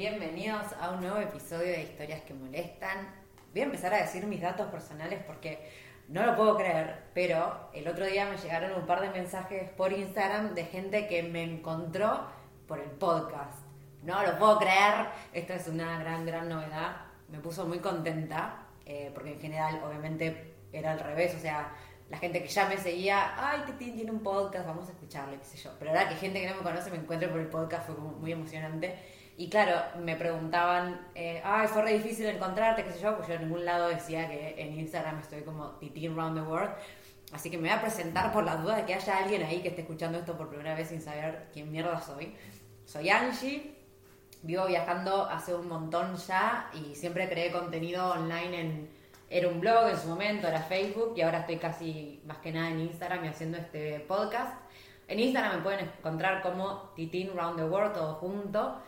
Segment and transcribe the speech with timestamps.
[0.00, 3.06] Bienvenidos a un nuevo episodio de Historias que Molestan.
[3.52, 5.70] Voy a empezar a decir mis datos personales porque
[6.08, 9.92] no lo puedo creer, pero el otro día me llegaron un par de mensajes por
[9.92, 12.24] Instagram de gente que me encontró
[12.66, 13.58] por el podcast.
[14.02, 16.96] No lo puedo creer, esto es una gran, gran novedad.
[17.28, 21.74] Me puso muy contenta, eh, porque en general obviamente era al revés, o sea,
[22.08, 25.44] la gente que ya me seguía, ay, Titín tiene un podcast, vamos a escucharlo, qué
[25.44, 25.72] sé yo.
[25.78, 28.32] Pero ahora que gente que no me conoce me encuentre por el podcast fue muy
[28.32, 29.19] emocionante.
[29.40, 33.36] Y claro, me preguntaban, eh, ay, fue re difícil encontrarte, qué sé yo, pues yo
[33.36, 36.72] en ningún lado decía que en Instagram estoy como Titín Round the World.
[37.32, 39.68] Así que me voy a presentar por la duda de que haya alguien ahí que
[39.68, 42.36] esté escuchando esto por primera vez sin saber quién mierda soy.
[42.84, 43.78] Soy Angie,
[44.42, 48.90] vivo viajando hace un montón ya y siempre creé contenido online en...
[49.30, 52.68] Era un blog en su momento, era Facebook y ahora estoy casi más que nada
[52.68, 54.52] en Instagram y haciendo este podcast.
[55.08, 58.82] En Instagram me pueden encontrar como Titín Round the World, todo junto.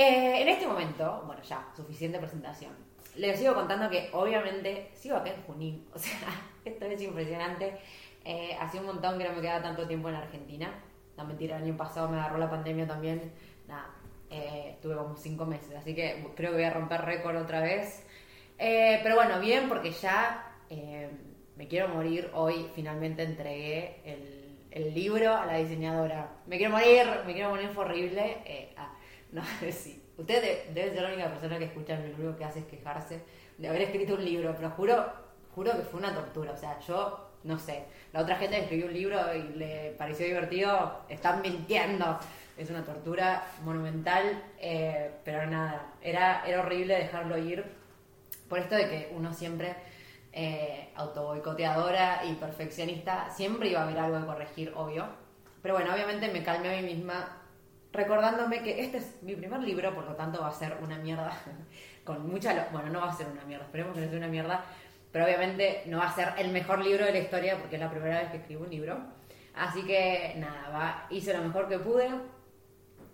[0.00, 2.70] Eh, en este momento, bueno, ya, suficiente presentación.
[3.16, 6.20] Les sigo contando que obviamente sigo acá en Junín, o sea,
[6.64, 7.80] esto es impresionante.
[8.24, 10.72] Eh, hace un montón que no me quedaba tanto tiempo en Argentina.
[11.16, 13.32] No mentira, el año pasado me agarró la pandemia también.
[13.66, 13.90] Nada,
[14.30, 18.06] eh, estuve como cinco meses, así que creo que voy a romper récord otra vez.
[18.56, 20.60] Eh, pero bueno, bien, porque ya
[21.56, 22.30] me quiero morir.
[22.34, 26.36] Hoy finalmente entregué el, libro a la diseñadora.
[26.46, 28.74] Me quiero morir, me quiero morir, fue horrible.
[28.76, 28.92] Ah,
[29.32, 30.02] no, sí.
[30.16, 33.20] Usted de- debe ser la única persona que escucha lo único que hace es quejarse
[33.56, 35.12] de haber escrito un libro, pero juro,
[35.54, 36.52] juro que fue una tortura.
[36.52, 37.84] O sea, yo no sé.
[38.12, 42.18] La otra gente escribió un libro y le pareció divertido, están mintiendo.
[42.56, 47.64] Es una tortura monumental, eh, pero nada, era, era horrible dejarlo ir
[48.48, 49.76] por esto de que uno siempre,
[50.32, 55.06] eh, autoboicoteadora y perfeccionista, siempre iba a haber algo de corregir, obvio.
[55.62, 57.37] Pero bueno, obviamente me calmé a mí misma
[57.98, 61.32] recordándome que este es mi primer libro, por lo tanto va a ser una mierda.
[62.04, 62.68] Con mucha.
[62.72, 64.64] Bueno, no va a ser una mierda, esperemos que no sea una mierda.
[65.10, 67.90] Pero obviamente no va a ser el mejor libro de la historia porque es la
[67.90, 68.98] primera vez que escribo un libro.
[69.54, 72.08] Así que nada, va, hice lo mejor que pude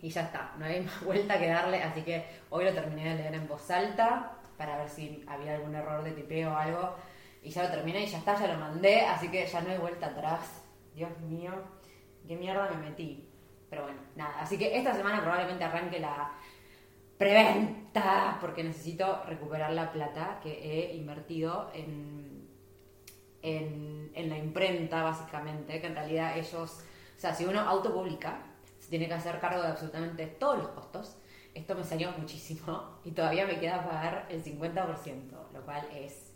[0.02, 3.22] y ya está, no hay más vuelta que darle, así que hoy lo terminé de
[3.22, 6.94] leer en voz alta para ver si había algún error de tipeo o algo
[7.42, 9.78] y ya lo terminé y ya está, ya lo mandé, así que ya no hay
[9.78, 10.62] vuelta atrás.
[10.94, 11.52] Dios mío,
[12.26, 13.33] qué mierda me metí.
[13.74, 16.30] Pero bueno, nada, así que esta semana probablemente arranque la
[17.18, 22.34] preventa porque necesito recuperar la plata que he invertido en
[23.44, 26.80] en, la imprenta, básicamente, que en realidad ellos,
[27.16, 28.38] o sea, si uno autopublica,
[28.78, 31.16] se tiene que hacer cargo de absolutamente todos los costos.
[31.52, 36.32] Esto me salió muchísimo y todavía me queda pagar el 50%, lo cual es,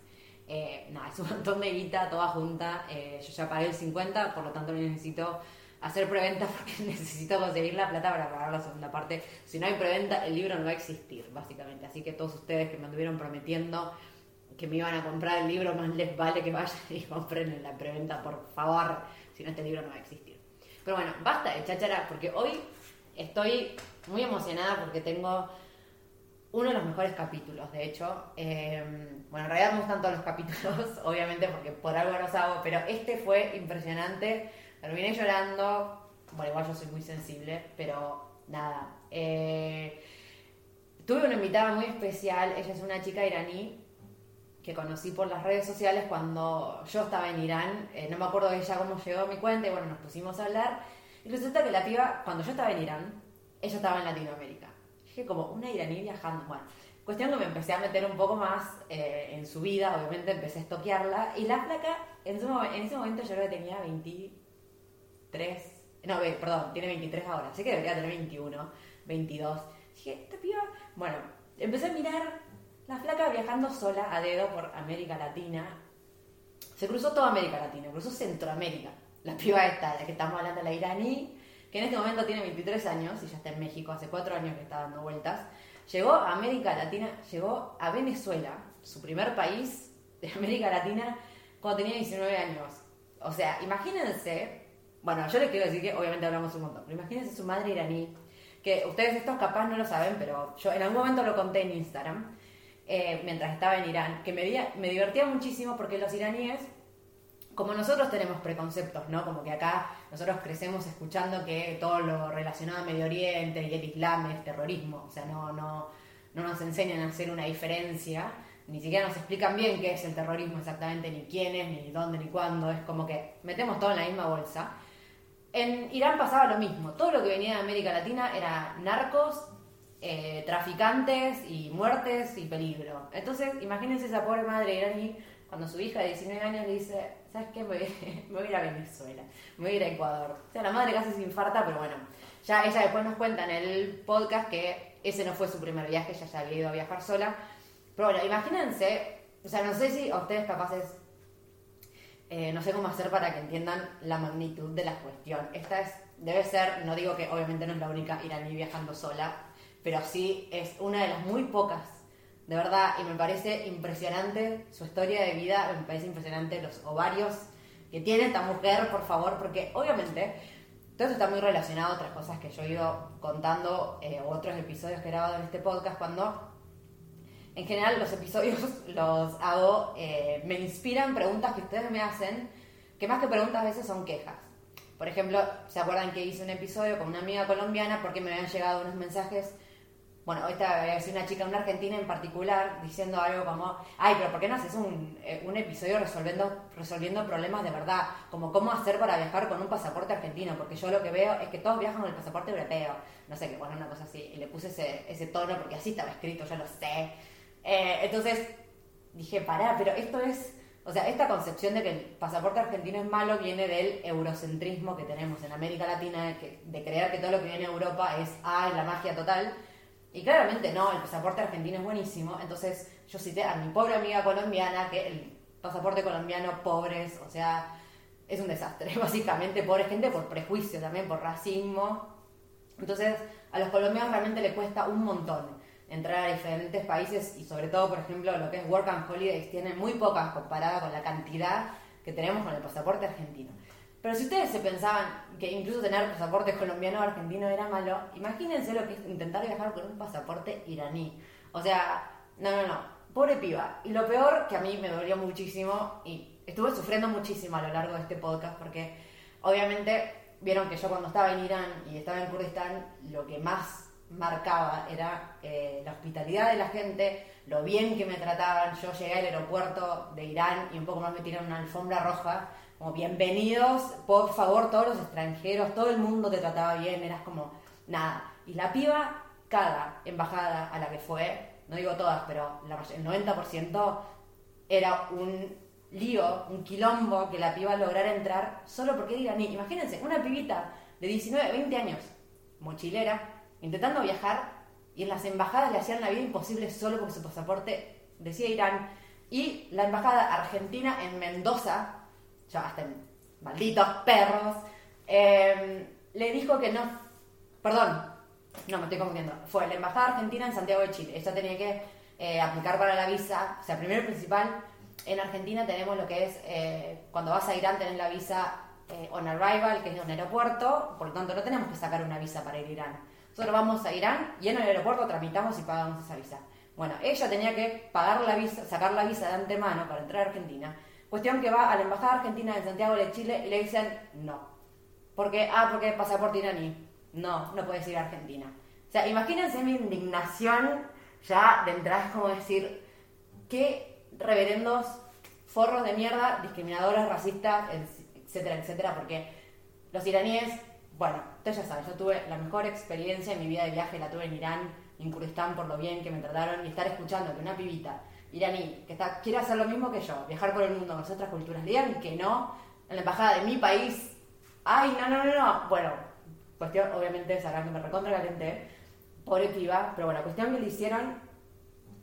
[0.47, 2.85] eh, nada, es un montón de guita toda junta.
[2.91, 5.41] Eh, yo ya pagué el 50%, por lo tanto necesito
[5.81, 9.23] hacer preventa porque necesito conseguir la plata para pagar la segunda parte.
[9.45, 11.87] Si no hay preventa, el libro no va a existir, básicamente.
[11.87, 13.93] Así que todos ustedes que me anduvieron prometiendo
[14.59, 17.63] que me iban a comprar el libro, más les vale que vayan y compren en
[17.63, 18.99] la preventa, por favor,
[19.33, 20.37] si no este libro no va a existir.
[20.85, 22.61] Pero bueno, basta de cháchara, porque hoy
[23.15, 23.77] estoy
[24.09, 25.49] muy emocionada porque tengo
[26.51, 28.33] uno de los mejores capítulos, de hecho.
[28.37, 28.83] Eh,
[29.31, 32.81] bueno, en realidad me gustan todos los capítulos, obviamente, porque por algo los hago, pero
[32.89, 34.51] este fue impresionante.
[34.81, 36.11] Terminé llorando.
[36.33, 38.97] Bueno, igual yo soy muy sensible, pero nada.
[39.11, 40.03] Eh,
[41.07, 43.85] tuve una invitada muy especial, ella es una chica iraní
[44.63, 47.89] que conocí por las redes sociales cuando yo estaba en Irán.
[47.95, 50.39] Eh, no me acuerdo de ella cómo llegó a mi cuenta y bueno, nos pusimos
[50.39, 50.81] a hablar.
[51.25, 53.23] Y resulta que la piba, cuando yo estaba en Irán,
[53.63, 54.69] ella estaba en Latinoamérica.
[55.07, 56.45] Dije como una iraní viajando.
[56.47, 56.65] Bueno,
[57.05, 60.59] cuestión que me empecé a meter un poco más eh, en su vida, obviamente empecé
[60.59, 61.33] a estoquearla.
[61.39, 61.97] Y la flaca,
[62.27, 63.79] en, en ese momento yo creo que tenía
[65.33, 65.73] 23
[66.05, 67.53] No, perdón, tiene 23 ahora.
[67.55, 68.71] Sé que debería tener 21,
[69.07, 69.61] 22.
[69.95, 70.63] Dije, esta piba.
[70.97, 71.17] Bueno,
[71.59, 72.41] empecé a mirar
[72.87, 75.83] la flaca viajando sola a dedo por América Latina.
[76.77, 78.91] Se cruzó toda América Latina, cruzó Centroamérica.
[79.25, 81.37] La piba esta, la que estamos hablando, la iraní,
[81.71, 84.55] que en este momento tiene 23 años y ya está en México, hace 4 años
[84.57, 85.47] que está dando vueltas.
[85.91, 91.19] Llegó a América Latina, llegó a Venezuela, su primer país de América Latina,
[91.61, 92.73] cuando tenía 19 años.
[93.21, 94.58] O sea, imagínense,
[95.03, 98.15] bueno, yo les quiero decir que obviamente hablamos un montón, pero imagínense su madre iraní,
[98.63, 101.73] que ustedes estos capaz no lo saben, pero yo en algún momento lo conté en
[101.73, 102.37] Instagram,
[102.87, 104.43] eh, mientras estaba en Irán, que me,
[104.77, 106.61] me divertía muchísimo porque los iraníes,
[107.55, 109.25] como nosotros tenemos preconceptos, ¿no?
[109.25, 113.85] Como que acá nosotros crecemos escuchando que todo lo relacionado a Medio Oriente y el
[113.85, 115.89] Islam es terrorismo, o sea, no, no,
[116.35, 118.33] no nos enseñan a hacer una diferencia,
[118.69, 122.19] ni siquiera nos explican bien qué es el terrorismo exactamente, ni quién es, ni dónde,
[122.19, 124.73] ni cuándo, es como que metemos todo en la misma bolsa.
[125.53, 129.49] En Irán pasaba lo mismo, todo lo que venía de América Latina era narcos,
[130.01, 133.09] eh, traficantes y muertes y peligro.
[133.13, 135.17] Entonces, imagínense esa pobre madre iraní
[135.49, 137.65] cuando su hija de 19 años le dice, ¿sabes qué?
[137.65, 137.79] Me
[138.31, 139.23] voy, a ir a Venezuela,
[139.57, 140.37] me voy a ir a Ecuador.
[140.49, 141.97] O sea, la madre casi se infarta, pero bueno,
[142.45, 146.13] ya ella después nos cuenta en el podcast que ese no fue su primer viaje,
[146.13, 147.35] ella ya había ido a viajar sola.
[147.97, 150.98] Pero bueno, imagínense, o sea, no sé si a ustedes capaces,
[152.31, 155.49] eh, no sé cómo hacer para que entiendan la magnitud de la cuestión.
[155.53, 159.37] Esta es, debe ser, no digo que obviamente no es la única iraní viajando sola,
[159.83, 161.83] pero sí es una de las muy pocas,
[162.47, 167.35] de verdad, y me parece impresionante su historia de vida, me parece impresionante los ovarios
[167.91, 170.35] que tiene esta mujer, por favor, porque obviamente
[170.97, 174.57] todo esto está muy relacionado a otras cosas que yo he ido contando, eh, otros
[174.57, 176.58] episodios que he grabado en este podcast, cuando
[177.59, 182.49] en general los episodios los hago, eh, me inspiran preguntas que ustedes me hacen,
[182.99, 184.37] que más que preguntas a veces son quejas.
[184.97, 188.51] Por ejemplo, ¿se acuerdan que hice un episodio con una amiga colombiana porque me habían
[188.51, 189.55] llegado unos mensajes
[190.29, 194.39] bueno, esta es una chica, una argentina en particular, diciendo algo como, ay, pero ¿por
[194.39, 198.09] qué no haces un, eh, un, episodio resolviendo, resolviendo problemas de verdad?
[198.31, 201.49] Como cómo hacer para viajar con un pasaporte argentino, porque yo lo que veo es
[201.49, 202.93] que todos viajan con el pasaporte europeo.
[203.27, 204.19] No sé qué, bueno, una cosa así.
[204.35, 207.11] Y le puse ese, ese tono porque así estaba escrito, ya lo sé.
[207.69, 208.49] Eh, entonces
[209.13, 210.55] dije, pará, pero esto es...
[210.85, 215.05] O sea, esta concepción de que el pasaporte argentino es malo viene del eurocentrismo que
[215.05, 218.31] tenemos en América Latina, de, de creer que todo lo que viene a Europa es,
[218.43, 219.55] ah, la magia total
[220.13, 222.39] y claramente no, el pasaporte argentino es buenísimo.
[222.41, 227.79] Entonces yo cité a mi pobre amiga colombiana que el pasaporte colombiano, pobres, o sea,
[228.27, 228.97] es un desastre.
[229.01, 232.17] Básicamente, pobre gente por prejuicio también, por racismo.
[232.79, 233.17] Entonces,
[233.53, 235.58] a los colombianos realmente le cuesta un montón
[235.89, 239.51] entrar a diferentes países y sobre todo, por ejemplo, lo que es Work and Holidays
[239.51, 241.71] tiene muy pocas comparada con la cantidad
[242.05, 243.51] que tenemos con el pasaporte argentino.
[244.01, 245.07] Pero si ustedes se pensaban
[245.39, 249.73] que incluso tener pasaporte colombiano o argentino era malo, imagínense lo que es intentar viajar
[249.73, 251.21] con un pasaporte iraní.
[251.53, 252.81] O sea, no, no, no,
[253.13, 253.81] pobre piba.
[253.85, 257.69] Y lo peor, que a mí me dolió muchísimo y estuve sufriendo muchísimo a lo
[257.69, 258.97] largo de este podcast porque
[259.43, 263.88] obviamente vieron que yo cuando estaba en Irán y estaba en Kurdistán, lo que más
[264.11, 268.75] marcaba era eh, la hospitalidad de la gente, lo bien que me trataban.
[268.81, 272.49] Yo llegué al aeropuerto de Irán y un poco más me tiraron una alfombra roja
[272.79, 277.51] como bienvenidos, por favor, todos los extranjeros, todo el mundo te trataba bien, eras como
[277.89, 278.33] nada.
[278.47, 282.61] Y la piba, cada embajada a la que fue, no digo todas, pero
[282.95, 283.99] el 90%
[284.69, 285.57] era un
[285.91, 289.55] lío, un quilombo que la piba lograra entrar solo porque era iraní.
[289.55, 291.99] Imagínense, una pibita de 19, 20 años,
[292.61, 294.53] mochilera, intentando viajar
[294.95, 298.91] y en las embajadas le hacían la vida imposible solo porque su pasaporte decía Irán.
[299.31, 301.99] Y la embajada argentina en Mendoza
[302.49, 302.87] ya hasta
[303.43, 304.57] malditos perros,
[305.07, 306.81] em, le dijo que no,
[307.63, 308.13] perdón,
[308.69, 311.83] no me estoy confundiendo, fue la Embajada Argentina en Santiago de Chile, ella tenía que
[312.19, 314.65] eh, aplicar para la visa, o sea, primero y principal,
[315.07, 319.09] en Argentina tenemos lo que es, eh, cuando vas a Irán tenés la visa eh,
[319.13, 322.19] on arrival, que es de un aeropuerto, por lo tanto no tenemos que sacar una
[322.19, 323.01] visa para ir a Irán.
[323.39, 326.41] Nosotros vamos a Irán y en el aeropuerto tramitamos y pagamos esa visa.
[326.77, 330.31] Bueno, ella tenía que pagar la visa, sacar la visa de antemano para entrar a
[330.31, 330.77] Argentina
[331.09, 334.41] Cuestión que va a la Embajada Argentina de Santiago de Chile y le dicen no.
[335.15, 336.89] Porque, ah, porque pasaporte iraní.
[337.13, 338.53] No, no puedes ir a Argentina.
[338.89, 340.83] O sea, imagínense mi indignación
[341.25, 342.85] ya de entrada es como decir,
[343.49, 344.87] qué reverendos
[345.47, 347.71] forros de mierda, discriminadores, racistas,
[348.17, 349.33] etcétera, etcétera, porque
[349.93, 350.61] los iraníes,
[350.99, 354.25] bueno, ya saben, yo tuve la mejor experiencia en mi vida de viaje, la tuve
[354.25, 357.57] en Irán, en Kurdistán, por lo bien que me trataron, y estar escuchando que una
[357.57, 358.03] pibita
[358.33, 361.29] iraní que está, quiere hacer lo mismo que yo, viajar por el mundo con otras
[361.31, 362.55] culturas, le digan que no
[362.89, 364.19] en la embajada de mi país
[364.71, 365.69] Ay, no, no, no, no.
[365.71, 365.93] Bueno,
[366.59, 368.69] cuestión, obviamente que me recontra calenté.
[369.25, 371.19] Pobre piba, pero bueno, cuestión que le hicieron,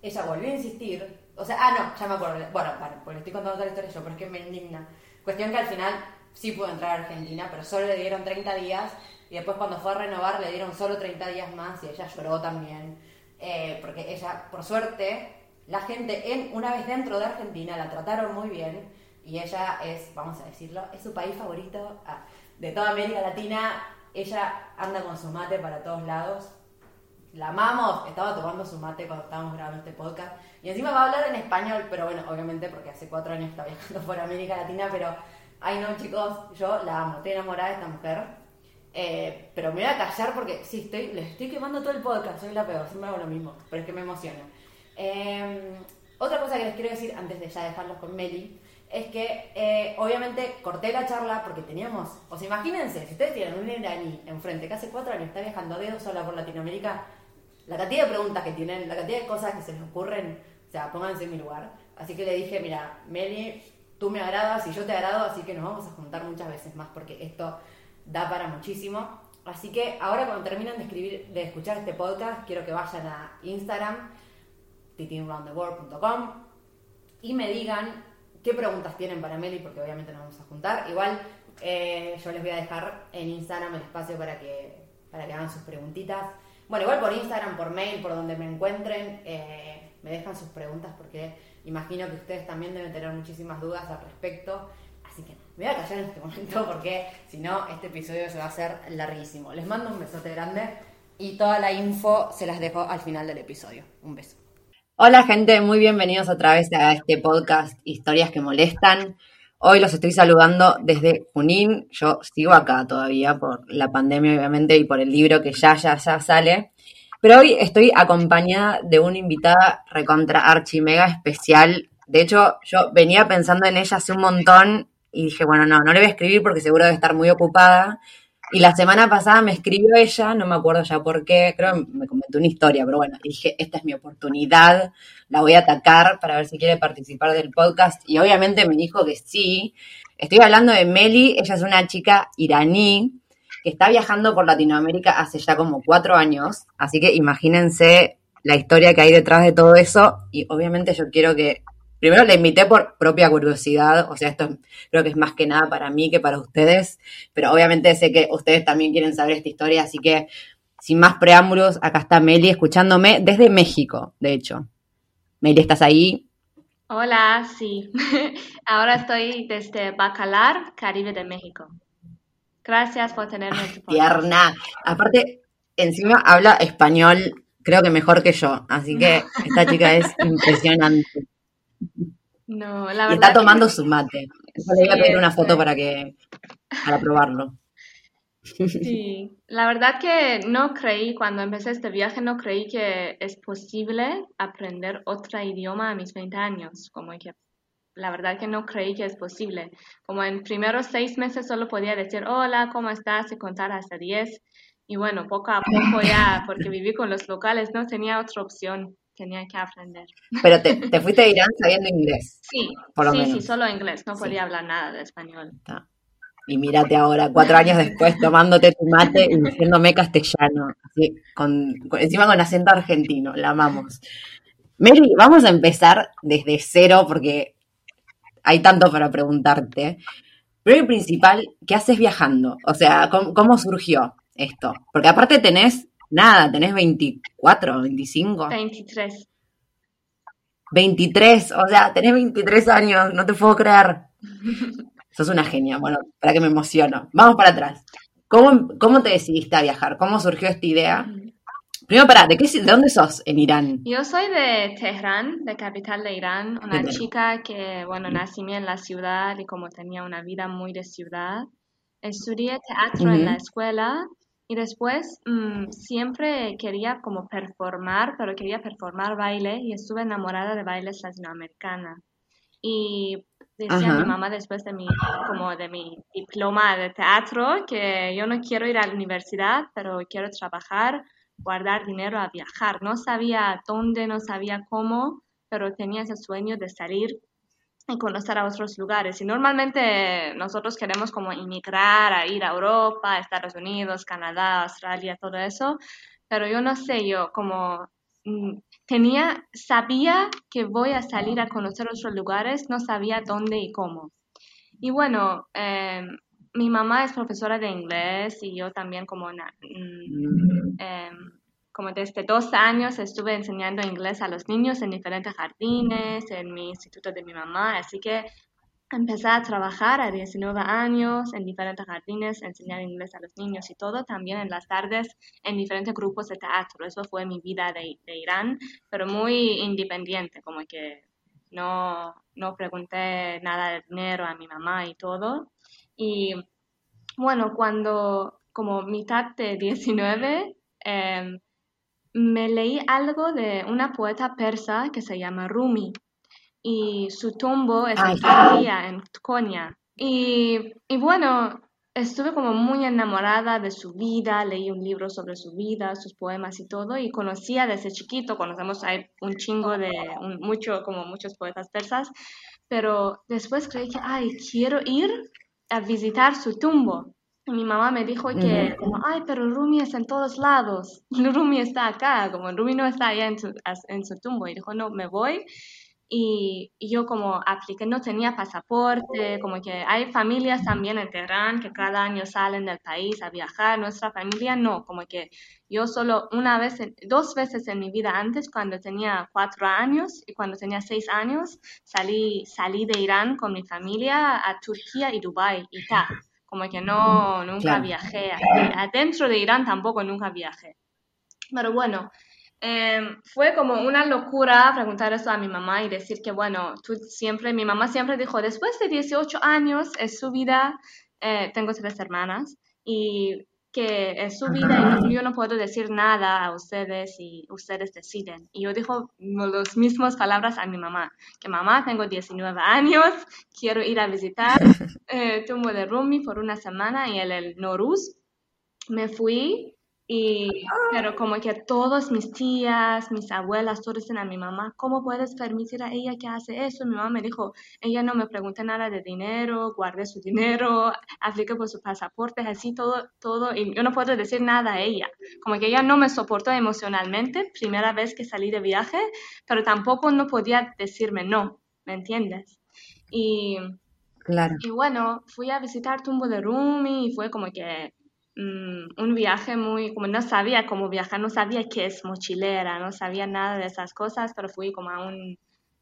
[0.02, 1.20] ella volvió a insistir.
[1.36, 2.44] O sea, ah, no, ya me acuerdo.
[2.52, 4.88] Bueno, vale, pues le estoy contando la historia yo, pero es que me indigna.
[5.24, 5.94] Cuestión que al final
[6.34, 8.92] sí pudo entrar a Argentina, pero solo le dieron 30 días.
[9.36, 12.42] Y después cuando fue a renovar le dieron solo 30 días más y ella lloró
[12.42, 12.98] también.
[13.38, 15.36] Eh, porque ella, por suerte,
[15.68, 18.90] la gente en, una vez dentro de Argentina la trataron muy bien
[19.26, 22.20] y ella es, vamos a decirlo, es su país favorito ah,
[22.60, 23.84] de toda América Latina.
[24.14, 26.52] Ella anda con su mate para todos lados.
[27.34, 30.32] La amamos, estaba tomando su mate cuando estábamos grabando este podcast.
[30.64, 33.66] Y encima va a hablar en español, pero bueno, obviamente porque hace cuatro años está
[33.66, 35.14] viajando por América Latina, pero,
[35.60, 38.45] ay no chicos, yo la amo, estoy enamorada de esta mujer
[38.98, 42.40] eh, pero me voy a callar porque sí, estoy, les estoy quemando todo el podcast,
[42.40, 44.40] soy la peor, siempre hago lo mismo, pero es que me emociona.
[44.96, 45.76] Em,
[46.18, 48.58] otra cosa que les quiero decir antes de ya dejarlos con Meli
[48.90, 53.60] es que eh, obviamente corté la charla porque teníamos, o sea, imagínense, si ustedes tienen
[53.60, 57.04] un iraní enfrente que hace cuatro años está viajando dedos sola por Latinoamérica,
[57.68, 60.72] la cantidad de preguntas que tienen, la cantidad de cosas que se les ocurren, o
[60.72, 61.74] sea, pónganse en mi lugar.
[61.98, 63.62] Así que le dije, mira, Meli,
[63.98, 66.74] tú me agradas y yo te agrado, así que nos vamos a juntar muchas veces
[66.78, 67.60] más porque esto
[68.06, 69.22] da para muchísimo.
[69.46, 73.40] Así que ahora cuando terminen de, escribir, de escuchar este podcast, quiero que vayan a
[73.44, 74.10] Instagram,
[74.98, 76.46] titinroundtheworld.com
[77.22, 78.04] y me digan
[78.44, 80.90] qué preguntas tienen para Meli, porque obviamente nos vamos a juntar.
[80.90, 81.20] Igual
[81.62, 85.50] eh, yo les voy a dejar en Instagram el espacio para que, para que hagan
[85.50, 86.26] sus preguntitas.
[86.68, 90.92] Bueno, igual por Instagram, por mail, por donde me encuentren, eh, me dejan sus preguntas
[90.98, 91.36] porque
[91.66, 94.70] imagino que ustedes también deben tener muchísimas dudas al respecto.
[95.58, 98.48] Me voy a callar en este momento porque si no, este episodio se va a
[98.48, 99.54] hacer larguísimo.
[99.54, 100.62] Les mando un besote grande
[101.18, 103.86] y toda la info se las dejo al final del episodio.
[104.02, 104.36] Un beso.
[104.98, 109.16] Hola gente, muy bienvenidos otra vez a este podcast Historias que molestan.
[109.58, 111.88] Hoy los estoy saludando desde Junín.
[111.90, 115.96] Yo sigo acá todavía por la pandemia, obviamente, y por el libro que ya, ya,
[115.96, 116.74] ya sale.
[117.22, 121.90] Pero hoy estoy acompañada de una invitada recontra archi mega especial.
[122.08, 125.94] De hecho, yo venía pensando en ella hace un montón y dije, bueno, no, no
[125.94, 128.02] le voy a escribir porque seguro debe estar muy ocupada.
[128.52, 131.86] Y la semana pasada me escribió ella, no me acuerdo ya por qué, creo que
[131.94, 134.92] me comentó una historia, pero bueno, dije, esta es mi oportunidad,
[135.30, 138.04] la voy a atacar para ver si quiere participar del podcast.
[138.06, 139.74] Y obviamente me dijo que sí.
[140.18, 143.22] Estoy hablando de Meli, ella es una chica iraní
[143.64, 148.94] que está viajando por Latinoamérica hace ya como cuatro años, así que imagínense la historia
[148.94, 151.64] que hay detrás de todo eso y obviamente yo quiero que
[152.00, 154.58] primero la invité por propia curiosidad, o sea, esto
[154.92, 157.00] creo que es más que nada para mí que para ustedes,
[157.34, 160.28] pero obviamente sé que ustedes también quieren saber esta historia, así que
[160.80, 164.68] sin más preámbulos, acá está Meli escuchándome desde México, de hecho.
[165.40, 166.28] Meli, ¿estás ahí?
[166.88, 167.92] Hola, sí.
[168.68, 171.68] Ahora estoy desde Bacalar, Caribe de México.
[172.64, 173.60] Gracias por tenerme.
[173.64, 174.54] En Tierna.
[174.84, 175.42] Aparte,
[175.76, 181.28] encima habla español, creo que mejor que yo, así que esta chica es impresionante.
[182.48, 183.14] No, la verdad.
[183.14, 184.28] está tomando su mate.
[184.54, 186.16] le voy a pedir una foto para que
[186.86, 187.58] para probarlo.
[188.44, 194.26] Sí, la verdad que no creí, cuando empecé este viaje, no creí que es posible
[194.38, 196.92] aprender otro idioma a mis 20 años.
[196.92, 197.32] Como que
[197.96, 199.72] la verdad que no creí que es posible.
[200.06, 203.32] Como en primeros seis meses solo podía decir hola, ¿cómo estás?
[203.32, 204.42] y contar hasta 10.
[204.88, 208.96] Y bueno, poco a poco ya, porque viví con los locales, no tenía otra opción
[209.16, 210.08] tenía que aprender.
[210.42, 212.40] Pero te, te fuiste a Irán sabiendo inglés.
[212.50, 215.52] Sí, por lo sí, sí, solo inglés, no podía hablar nada de español.
[216.48, 222.28] Y mírate ahora, cuatro años después, tomándote tu mate y diciéndome castellano, así, con, encima
[222.28, 224.00] con acento argentino, la amamos.
[224.78, 227.56] Mary, vamos a empezar desde cero porque
[228.44, 229.98] hay tanto para preguntarte.
[230.62, 232.58] Primero y principal, ¿qué haces viajando?
[232.66, 234.74] O sea, ¿cómo, cómo surgió esto?
[234.94, 238.50] Porque aparte tenés Nada, tenés 24, 25.
[238.50, 239.28] 23.
[240.72, 244.02] 23, o sea, tenés 23 años, no te puedo creer.
[245.12, 245.78] Sos una genia.
[245.78, 247.10] Bueno, para que me emociono.
[247.14, 247.86] Vamos para atrás.
[248.28, 249.98] ¿Cómo, ¿Cómo te decidiste a viajar?
[249.98, 251.06] ¿Cómo surgió esta idea?
[251.88, 253.82] Primero, para, ¿de, qué, ¿de dónde sos en Irán?
[253.86, 258.78] Yo soy de Teherán, de capital de Irán, una chica que, bueno, nací en la
[258.78, 261.44] ciudad y como tenía una vida muy de ciudad,
[262.02, 264.08] estudié teatro en la escuela
[264.48, 270.64] y después mm, siempre quería como performar, pero quería performar baile y estuve enamorada de
[270.64, 272.00] bailes latinoamericanas.
[272.62, 273.26] Y
[273.58, 274.88] decía mi mamá después de mi,
[275.28, 280.00] como de mi diploma de teatro que yo no quiero ir a la universidad, pero
[280.10, 281.04] quiero trabajar,
[281.38, 282.82] guardar dinero a viajar.
[282.82, 287.20] No sabía dónde, no sabía cómo, pero tenía ese sueño de salir
[287.88, 289.22] y conocer a otros lugares.
[289.22, 295.38] Y normalmente nosotros queremos como inmigrar, a ir a Europa, Estados Unidos, Canadá, Australia, todo
[295.38, 295.78] eso,
[296.28, 297.88] pero yo no sé, yo como
[298.26, 303.72] mm, tenía, sabía que voy a salir a conocer otros lugares, no sabía dónde y
[303.72, 304.12] cómo.
[304.80, 306.18] Y bueno, em,
[306.54, 311.35] mi mamá es profesora de inglés y yo también como, mm, em,
[311.76, 316.70] como desde dos años estuve enseñando inglés a los niños en diferentes jardines, en mi
[316.70, 318.24] instituto de mi mamá, así que
[318.90, 323.76] empecé a trabajar a 19 años en diferentes jardines, enseñar inglés a los niños y
[323.76, 326.86] todo, también en las tardes en diferentes grupos de teatro.
[326.86, 328.58] Eso fue mi vida de, de Irán,
[328.90, 331.04] pero muy independiente, como que
[331.52, 335.52] no, no pregunté nada de dinero a mi mamá y todo.
[335.98, 336.36] Y
[337.18, 341.40] bueno, cuando como mitad de 19, em,
[342.16, 345.92] me leí algo de una poeta persa que se llama Rumi
[346.64, 349.78] y su tumbo es en Turquía, en Konya.
[349.98, 351.60] Y, y bueno,
[351.94, 356.60] estuve como muy enamorada de su vida, leí un libro sobre su vida, sus poemas
[356.60, 359.92] y todo, y conocía desde chiquito, conocemos hay un chingo de,
[360.40, 362.10] mucho, como muchos poetas persas,
[362.70, 365.12] pero después creí que, ay, quiero ir
[365.70, 367.15] a visitar su tumbo.
[367.48, 371.60] Y mi mamá me dijo que, como, ay, pero Rumi está en todos lados, Rumi
[371.60, 373.54] está acá, como Rumi no está allá en su,
[373.88, 374.48] en su tumbo.
[374.48, 375.46] Y dijo, no, me voy
[376.08, 381.72] y, yo como apliqué, no tenía pasaporte, como que hay familias también en Teherán que
[381.72, 385.30] cada año salen del país a viajar, nuestra familia no, como que
[385.68, 390.34] yo solo una vez, dos veces en mi vida antes, cuando tenía cuatro años y
[390.34, 395.66] cuando tenía seis años, salí, salí de Irán con mi familia a Turquía y Dubái
[395.72, 396.08] y ta,
[396.56, 398.32] como que no, nunca viajé,
[398.76, 400.78] adentro de Irán tampoco nunca viajé.
[401.52, 402.10] Pero bueno,
[402.62, 406.96] Em, fue como una locura preguntar eso a mi mamá y decir que, bueno, tú
[406.96, 410.80] siempre, mi mamá siempre dijo, después de 18 años es su vida,
[411.22, 413.46] eh, tengo tres hermanas, y
[413.76, 418.48] que es su vida y yo no puedo decir nada a ustedes y ustedes deciden.
[418.54, 421.12] Y yo dijo las mismas palabras a mi mamá,
[421.42, 423.04] que mamá, tengo 19 años,
[423.60, 424.58] quiero ir a visitar
[425.10, 428.16] eh, de Rumi por una semana y el, el Noruz.
[428.88, 429.75] Me fui
[430.08, 435.04] y, pero como que todas mis tías, mis abuelas, todos dicen a mi mamá, ¿cómo
[435.04, 436.86] puedes permitir a ella que hace eso?
[436.86, 440.92] Mi mamá me dijo, ella no me pregunta nada de dinero, guardé su dinero,
[441.22, 445.08] aplique por su pasaporte, así todo, todo, y yo no puedo decir nada a ella.
[445.44, 449.00] Como que ella no me soportó emocionalmente, primera vez que salí de viaje,
[449.48, 452.60] pero tampoco no podía decirme no, ¿me entiendes?
[453.10, 453.58] Y,
[454.20, 454.56] claro.
[454.60, 457.92] y bueno, fui a visitar Tumbo de Rumi y fue como que
[458.38, 462.92] Mm, un viaje muy, como no sabía cómo viajar, no sabía qué es mochilera, no
[462.92, 465.38] sabía nada de esas cosas, pero fui como a un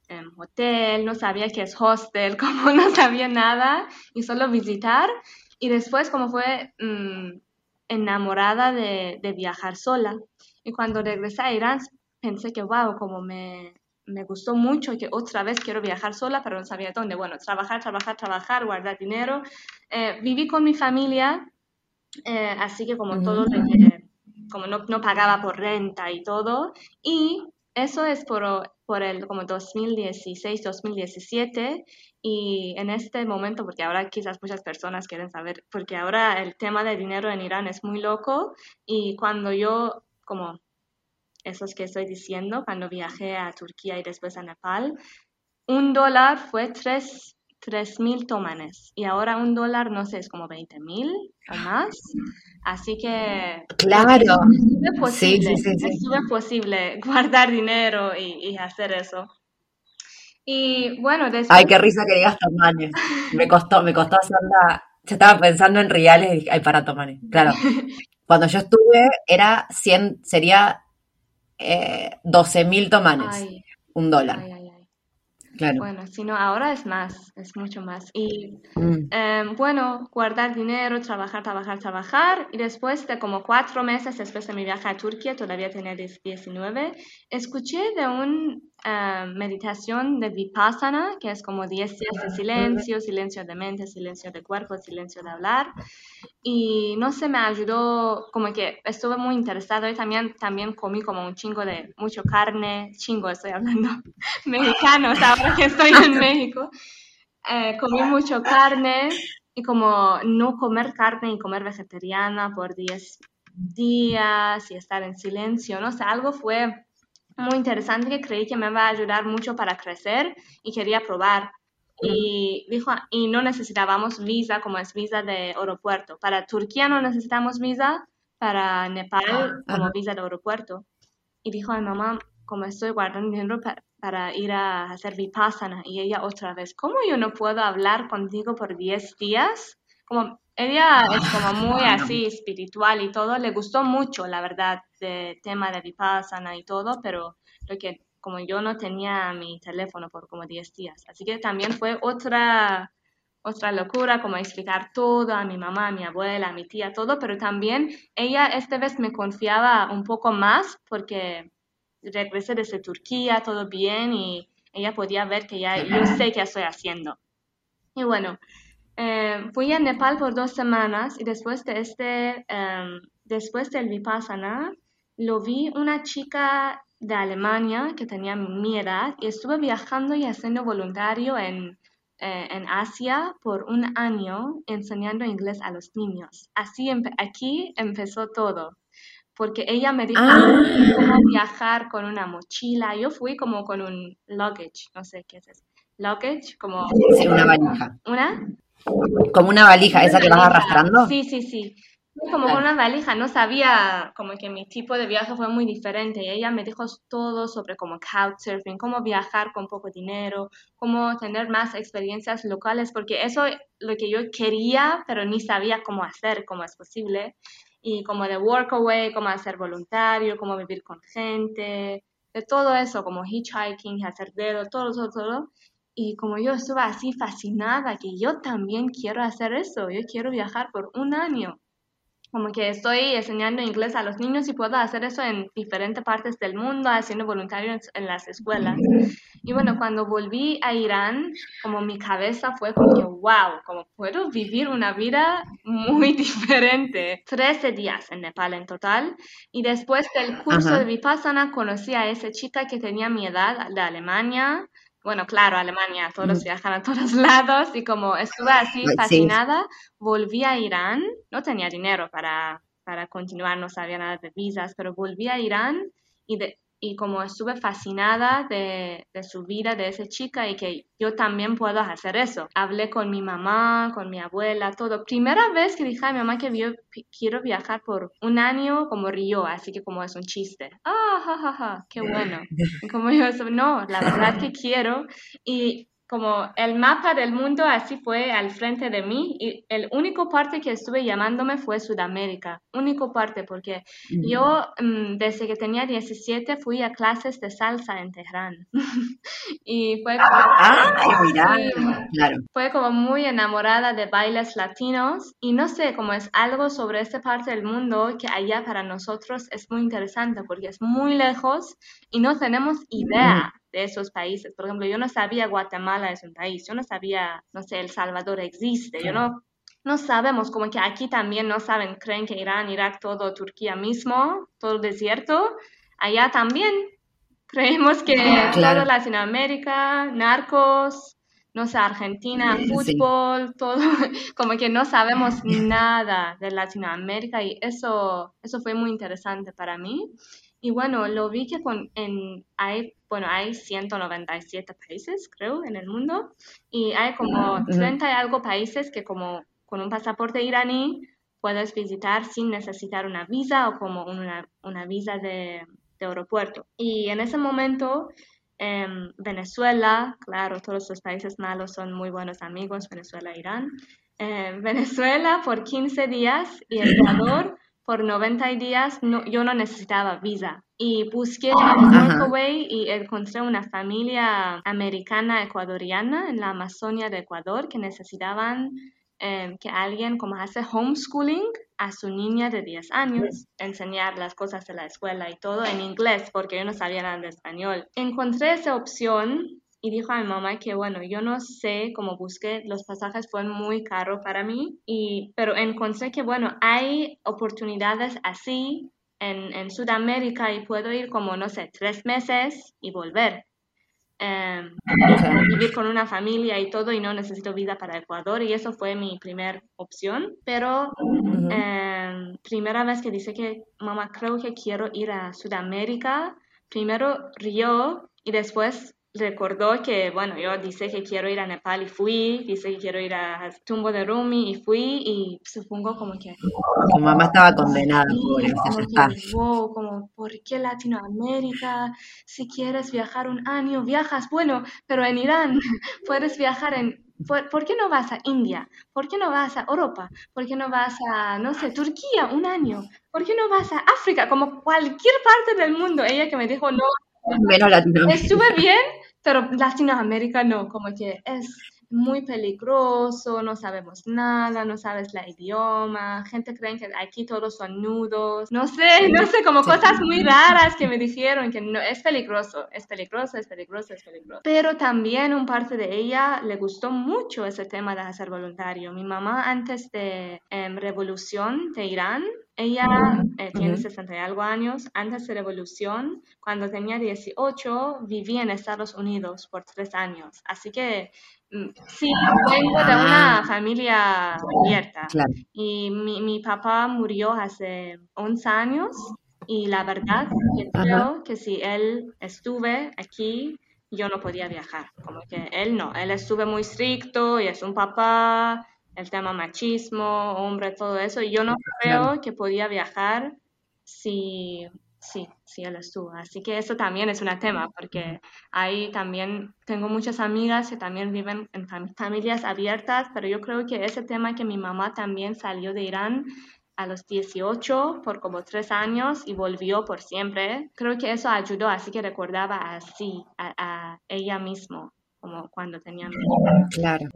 [0.08, 5.10] em, hotel, no sabía qué es hostel, como no sabía nada y solo visitar.
[5.60, 7.40] Y después como fue mm,
[7.88, 10.16] enamorada de, viajar sola.
[10.64, 11.80] Y cuando regresé a Irán
[12.22, 13.74] pensé que, wow, como me,
[14.06, 17.16] me gustó mucho que otra vez quiero viajar sola, pero no sabía dónde.
[17.16, 19.42] Bueno, trabajar, trabajar, trabajar, guardar dinero.
[19.90, 21.50] Eh, viví con mi familia
[22.26, 23.46] eh, así que como todo,
[24.52, 27.44] como no, no, pagaba por renta y todo, y
[27.76, 31.86] eso es por, por el como 2016, 2017,
[32.22, 36.84] y en este momento, porque ahora quizás muchas personas quieren saber, porque ahora el tema
[36.84, 40.60] de dinero en Irán es muy loco, y cuando yo, como
[41.44, 44.98] eso es que estoy diciendo, cuando viajé a Turquía y después a Nepal,
[45.68, 51.12] un dólar fue tres 3.000 tomanes y ahora un dólar, no sé, es como 20.000
[51.50, 51.96] o más.
[52.64, 53.64] Así que...
[53.78, 54.36] Claro.
[54.82, 59.28] Es posible, sí, sí, sí, es posible guardar dinero y, hacer eso.
[60.46, 61.48] Y bueno, después...
[61.50, 62.92] Ay, qué risa que digas tomanes.
[63.34, 64.84] Me costó, me costó hacerla...
[65.06, 67.20] Yo estaba pensando en reales y dije, ay, para tomanes.
[67.30, 67.54] Claro.
[68.26, 70.84] Cuando yo estuve era 100, sería
[71.58, 73.46] eh, 12.000 tomanes.
[73.94, 74.63] un dólar.
[75.78, 78.10] Bueno, sino ahora es más, es mucho más.
[78.14, 79.08] Y mm.
[79.12, 82.48] em, bueno, guardar dinero, trabajar, trabajar, trabajar.
[82.52, 86.94] Y después de como cuatro meses después de mi viaje a Turquía, todavía tenía 19,
[87.30, 93.46] escuché de una em, meditación de Vipassana, que es como 10 días de silencio, silencio
[93.46, 95.68] de mente, silencio de cuerpo, silencio de hablar.
[96.42, 101.26] Y no sé, me ayudó, como que estuve muy interesado y también, también comí como
[101.26, 103.90] un chingo de, mucho carne, chingo estoy hablando,
[104.46, 105.54] mexicano, ¿sabes?
[105.56, 106.70] que estoy en México,
[107.50, 109.10] eh, comí mucho carne
[109.56, 113.20] y como no comer carne y comer vegetariana por 10
[113.54, 116.86] días y estar en silencio, no sé, algo fue
[117.38, 121.52] muy interesante que creí que me va a ayudar mucho para crecer y quería probar.
[122.02, 126.18] y dijo, y no necesitábamos visa como es visa de aeropuerto.
[126.20, 128.08] Para Turquía no necesitamos visa,
[128.44, 130.86] para Nepal como visa de aeropuerto.
[131.44, 133.60] Y dijo a mi mamá, como estoy guardando dinero
[134.02, 135.82] para, ir a hacer vipassana.
[135.86, 139.80] Y ella otra vez, ¿cómo yo no puedo hablar contigo por 10 días?
[140.14, 145.42] Como ella es como muy así espiritual y todo, le gustó mucho, la verdad, el
[145.42, 150.28] tema de vipassana y todo, pero lo que como yo no tenía mi teléfono por
[150.28, 151.04] como 10 días.
[151.08, 152.94] Así que también fue otra,
[153.42, 157.18] otra locura, como explicar todo a mi mamá, a mi abuela, a mi tía, todo,
[157.18, 161.52] pero también ella esta vez me confiaba un poco más porque
[162.04, 166.64] regresé desde Turquía, todo bien y ella podía ver que ya yo sé qué estoy
[166.64, 167.18] haciendo.
[167.96, 168.38] Y bueno,
[168.98, 174.72] eh, fui a Nepal por dos semanas y después de este, em, después del Vipassana,
[175.18, 180.64] lo vi una chica de Alemania que tenía mi edad y estuve viajando y haciendo
[180.64, 181.78] voluntario en,
[182.20, 186.50] eh, en Asia por un año enseñando inglés a los niños.
[186.56, 188.78] Así aquí empezó todo,
[189.36, 190.64] porque ella me dijo ah.
[190.96, 192.96] cómo viajar con una mochila.
[192.96, 195.66] Yo fui como con un luggage, no sé qué es eso.
[195.98, 196.88] Luggage, como...
[197.18, 198.00] Sí, una valija.
[198.06, 198.48] ¿Una?
[199.34, 201.08] Como una valija, esa que vas arrastrando.
[201.08, 201.76] Sí, sí, sí
[202.16, 206.24] como con una valija, no sabía, como que mi tipo de viaje fue muy diferente.
[206.24, 211.50] Y ella me dijo todo sobre como couchsurfing, cómo viajar con poco dinero, cómo tener
[211.50, 216.46] más experiencias locales, porque eso es lo que yo quería, pero ni sabía cómo hacer,
[216.46, 217.36] cómo es posible.
[217.82, 223.24] Y como de workaway, cómo hacer voluntario, cómo vivir con gente, de todo eso, como
[223.26, 225.50] hitchhiking, hacer dedo, todo, todo, todo.
[225.96, 230.70] Y como yo estuve así fascinada que yo también quiero hacer eso, yo quiero viajar
[230.72, 231.60] por un año
[232.34, 236.40] como que estoy enseñando inglés a los niños y puedo hacer eso en diferentes partes
[236.40, 238.80] del mundo, haciendo voluntarios en las escuelas.
[239.44, 244.32] Y bueno, cuando volví a Irán, como mi cabeza fue como que, wow, como puedo
[244.32, 247.24] vivir una vida muy diferente.
[247.28, 249.16] Trece días en Nepal en total.
[249.52, 253.82] Y después del curso de Vipassana conocí a esa chica que tenía mi edad de
[253.82, 254.68] Alemania
[255.04, 259.68] bueno, claro, Alemania, todos viajan a todos lados y como estuve así fascinada,
[260.00, 264.94] volví a Irán, no tenía dinero para, para continuar, no sabía nada de visas, pero
[264.94, 265.92] volví a Irán
[266.26, 271.16] y de, y como estuve fascinada de, su vida, de esa chica y que yo
[271.16, 272.50] también puedo hacer eso.
[272.54, 275.06] Hablé con mi mamá, con mi abuela, todo.
[275.06, 276.52] Primera vez que dije a mi mamá que
[277.18, 280.72] quiero viajar por un año como Río, así que como es un chiste.
[280.84, 282.42] Ah, ja, ja, ja, qué bueno.
[282.82, 285.06] Y como yo, no, la verdad que quiero.
[285.46, 290.30] Y como el mapa del mundo así fue al frente de mí y el único
[290.30, 296.58] parte que estuve llamándome fue Sudamérica, único parte porque yo mm, desde que tenía 17
[296.58, 298.68] fui a clases de salsa en Teherán.
[299.66, 300.94] Y fue ah,
[302.54, 307.22] fue como muy enamorada de bailes latinos y no sé, como es algo sobre esta
[307.22, 311.76] parte del mundo que allá para nosotros es muy interesante porque es muy lejos
[312.10, 314.54] y no tenemos idea de esos países.
[314.56, 317.90] Por ejemplo, yo no sabía Guatemala es un país, yo no sabía, no sé, El
[317.90, 319.44] Salvador existe, yo no,
[319.84, 324.48] no sabemos, como que aquí también no saben, creen que Irán, Irak, todo Turquía mismo,
[324.60, 325.58] todo desierto,
[325.98, 326.72] allá también
[327.48, 328.16] creemos que
[328.54, 331.18] todo Latinoamérica, narcos,
[331.54, 333.82] no sé, Argentina, fútbol, todo,
[334.36, 340.12] como que no sabemos nada de Latinoamérica y eso, eso fue muy interesante para mí.
[340.66, 345.88] Y bueno, lo vi que con, en, hay, bueno, hay 197 países, creo, en el
[345.88, 346.36] mundo,
[346.72, 351.02] y hay como 30 y algo países que como con un pasaporte iraní
[351.42, 355.64] puedes visitar sin necesitar una visa o como una, una visa de,
[356.00, 356.66] de, aeropuerto.
[356.78, 358.08] Y en ese momento,
[358.58, 363.68] em, Venezuela, claro, todos los países malos son muy buenos amigos, Venezuela, Irán.
[364.18, 366.80] Eh, Venezuela por 15 días y
[367.18, 370.64] Ecuador por 90 días no, yo no necesitaba visa.
[370.78, 377.78] Y busqué Workaway y encontré una familia americana ecuatoriana en la Amazonia de Ecuador que
[377.78, 378.72] necesitaban
[379.20, 384.66] em, que alguien como hace homeschooling a su niña de 10 años, enseñar las cosas
[384.66, 387.88] de la escuela y todo en inglés porque yo no sabía nada de español.
[387.96, 392.64] Encontré esa opción y dijo a mi mamá que bueno, yo no sé cómo busqué,
[392.66, 398.90] los pasajes fueron muy caros para mí, y, pero encontré que bueno, hay oportunidades así
[399.20, 403.44] en, en Sudamérica y puedo ir como, no sé, tres meses y volver.
[404.20, 404.78] Em,
[405.50, 408.96] vivir con una familia y todo y no necesito vida para Ecuador y eso fue
[408.96, 410.94] mi primera opción pero
[411.50, 416.38] em, primera vez que dice que mamá creo que quiero ir a Sudamérica
[416.70, 421.88] primero Río y después recordó que, bueno, yo dice que quiero ir a Nepal y
[421.88, 426.36] fui, dice que quiero ir a Tumbo de Rumi y fui y supongo como que...
[426.36, 431.94] Tu mamá estaba condenada, como como, ¿por qué Latinoamérica?
[432.26, 435.60] Si quieres viajar un año, viajas, bueno, pero en Irán
[436.08, 437.04] puedes viajar en...
[437.28, 438.68] ¿Por, qué no vas a India?
[438.92, 440.10] ¿Por qué no vas a Europa?
[440.34, 442.84] ¿Por qué no vas a, no sé, Turquía un año?
[443.12, 444.28] ¿Por qué no vas a África?
[444.28, 446.04] Como cualquier parte del mundo.
[446.04, 446.84] Ella que me dijo, no,
[447.26, 448.22] Menos Latinoamérica.
[448.22, 448.80] Estuve bien,
[449.24, 451.58] pero Latinoamérica no, como que es
[451.94, 457.82] muy peligroso, no sabemos nada, no sabes la idioma, gente cree que aquí todos son
[457.82, 462.02] nudos, no sé, no sé, como cosas muy raras que me dijeron que no, es
[462.02, 464.42] peligroso, es peligroso, es peligroso, es peligroso.
[464.44, 468.92] Pero también un parte de ella le gustó mucho ese tema de hacer voluntario.
[468.92, 472.24] Mi mamá antes de eh, revolución de Irán,
[472.56, 474.90] ella eh, tiene 60 y algo años.
[474.94, 480.42] Antes de la revolución, cuando tenía 18, vivía en Estados Unidos por tres años.
[480.46, 481.12] Así que
[481.88, 482.12] sí,
[482.50, 483.44] vengo de una ah.
[483.46, 485.08] familia abierta.
[485.54, 488.96] Y mi, mi, papá murió hace 11 años.
[489.46, 493.60] Y la verdad, que creo que si él estuve aquí,
[493.92, 494.88] yo no podía viajar.
[495.04, 495.94] Como que él no.
[495.94, 501.22] Él estuve muy estricto y es un papá el tema machismo, hombre, todo eso.
[501.22, 503.36] Y yo no creo que podía viajar
[503.84, 504.68] si,
[505.04, 506.12] sí, si él estuvo.
[506.14, 511.12] Así que eso también es un tema, porque ahí también tengo muchas amigas que también
[511.12, 515.74] viven en familias abiertas, pero yo creo que ese tema que mi mamá también salió
[515.74, 516.26] de Irán
[516.76, 521.68] a los 18 por como tres años y volvió por siempre, creo que eso ayudó,
[521.68, 524.92] así que recordaba así a, a ella misma
[525.24, 526.12] como cuando tenían...
[526.72, 527.08] Claro.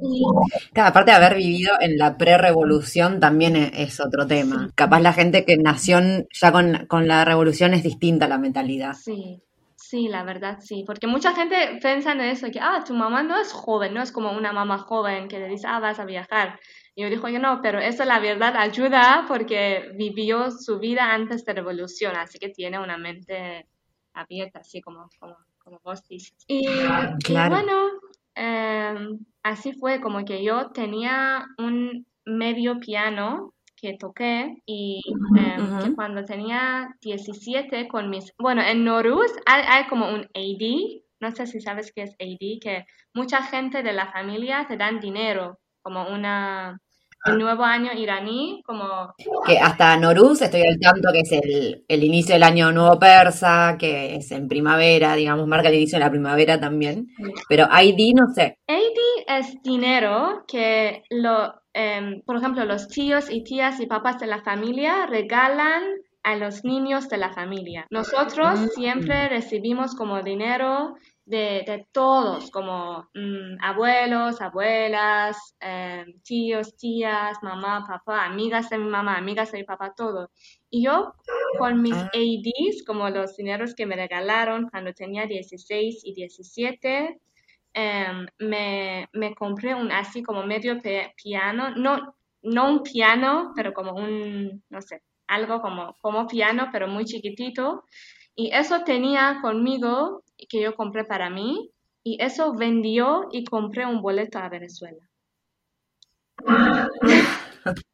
[0.76, 4.72] aparte de haber vivido en la pre-revolución también e-, es, otro tema.
[4.76, 6.00] Capaz la gente que nació
[6.32, 8.94] ya con, la revolución es distinta la mentalidad.
[8.94, 9.44] Sí.
[9.76, 13.40] Sí, la verdad sí, porque mucha gente piensa en eso, que, ah, tu mamá no
[13.40, 16.60] es joven, no es como una mamá joven que le dice, ah, vas a viajar.
[16.96, 21.46] Y yo digo que no, pero eso la verdad ayuda porque vivió su vida antes
[21.46, 23.68] de revolución, así que tiene una mente
[24.14, 25.38] abierta, así como, como
[25.68, 26.34] como vos dices.
[26.48, 27.90] Y, bueno,
[28.36, 35.02] em, así fue como que yo tenía un medio piano que toqué y
[35.36, 38.34] que cuando tenía 17 con mis...
[38.40, 42.60] Bueno, en Noruz hay, hay, como un AD, no sé si sabes qué es AD,
[42.62, 46.80] que mucha gente de la familia te dan dinero, como una
[47.28, 49.14] el nuevo año iraní, como...
[49.46, 54.16] Que hasta Noruz estoy al tanto que es el, inicio del año nuevo persa, que
[54.16, 57.08] es en primavera, digamos, marca el inicio de la primavera también.
[57.48, 58.58] Pero ID no sé.
[58.68, 64.28] ID es dinero que, lo, em, por ejemplo, los tíos y tías y papás de
[64.28, 65.84] la familia regalan
[66.24, 67.88] a los niños de la familia.
[67.90, 68.68] Nosotros mm.
[68.76, 70.96] siempre recibimos como dinero
[71.28, 79.18] de, todos, como mm, abuelos, abuelas, eh, tíos, tías, mamá, papá, amigas de mi mamá,
[79.18, 80.32] amigas de mi papá, todo.
[80.70, 81.14] Y yo
[81.58, 82.10] con mis ah.
[82.14, 87.20] ADs, como los dineros que me regalaron cuando tenía 16 y 17,
[87.74, 90.80] em, me, me, compré un así como medio
[91.22, 96.88] piano, no, no un piano, pero como un, no sé, algo como, como piano, pero
[96.88, 97.84] muy chiquitito.
[98.34, 101.72] Y eso tenía conmigo que yo compré para mí
[102.04, 105.04] y eso vendió y compré un boleto a Venezuela.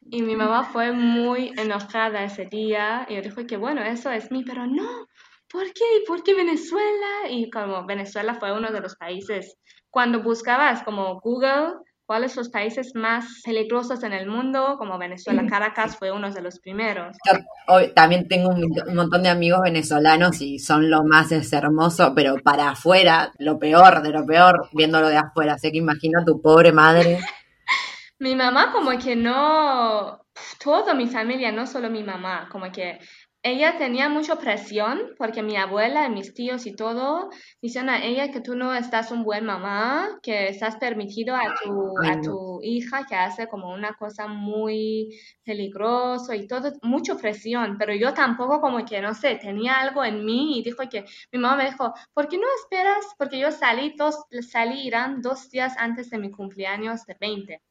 [0.00, 4.30] y mi mamá fue muy enojada ese día y yo dijo que bueno, eso es
[4.30, 5.06] mí, pero no,
[5.50, 5.84] ¿por qué?
[6.06, 7.28] ¿Por qué Venezuela?
[7.28, 9.56] Y como Venezuela fue uno de los países,
[9.90, 11.74] cuando buscabas como Google,
[12.08, 16.40] cuáles son los países más peligrosos en el mundo, como Venezuela, Caracas fue uno de
[16.40, 17.14] los primeros.
[17.30, 22.36] Yo también tengo un, montón de amigos venezolanos y son lo más es hermoso, pero
[22.42, 25.52] para afuera, lo peor de lo peor, viéndolo de afuera.
[25.54, 27.18] Así que imagino a tu pobre madre.
[28.18, 30.24] mi mamá como que no,
[30.64, 33.00] toda mi familia, no solo mi mamá, como que
[33.50, 37.30] ella tenía mucha presión porque mi abuela y mis tíos y todo
[37.60, 41.94] dicen a ella que tú no estás un buen mamá, que estás permitido a tu,
[42.04, 45.08] a tu hija que hace como una cosa muy
[45.44, 50.24] peligrosa y todo, mucha presión, pero yo tampoco como que, no sé, tenía algo en
[50.24, 53.04] mí y dijo que, mi mamá me dijo, ¿por qué no esperas?
[53.18, 54.16] Porque yo salí, dos,
[54.48, 57.62] salí Irán dos días antes de mi cumpleaños de 20.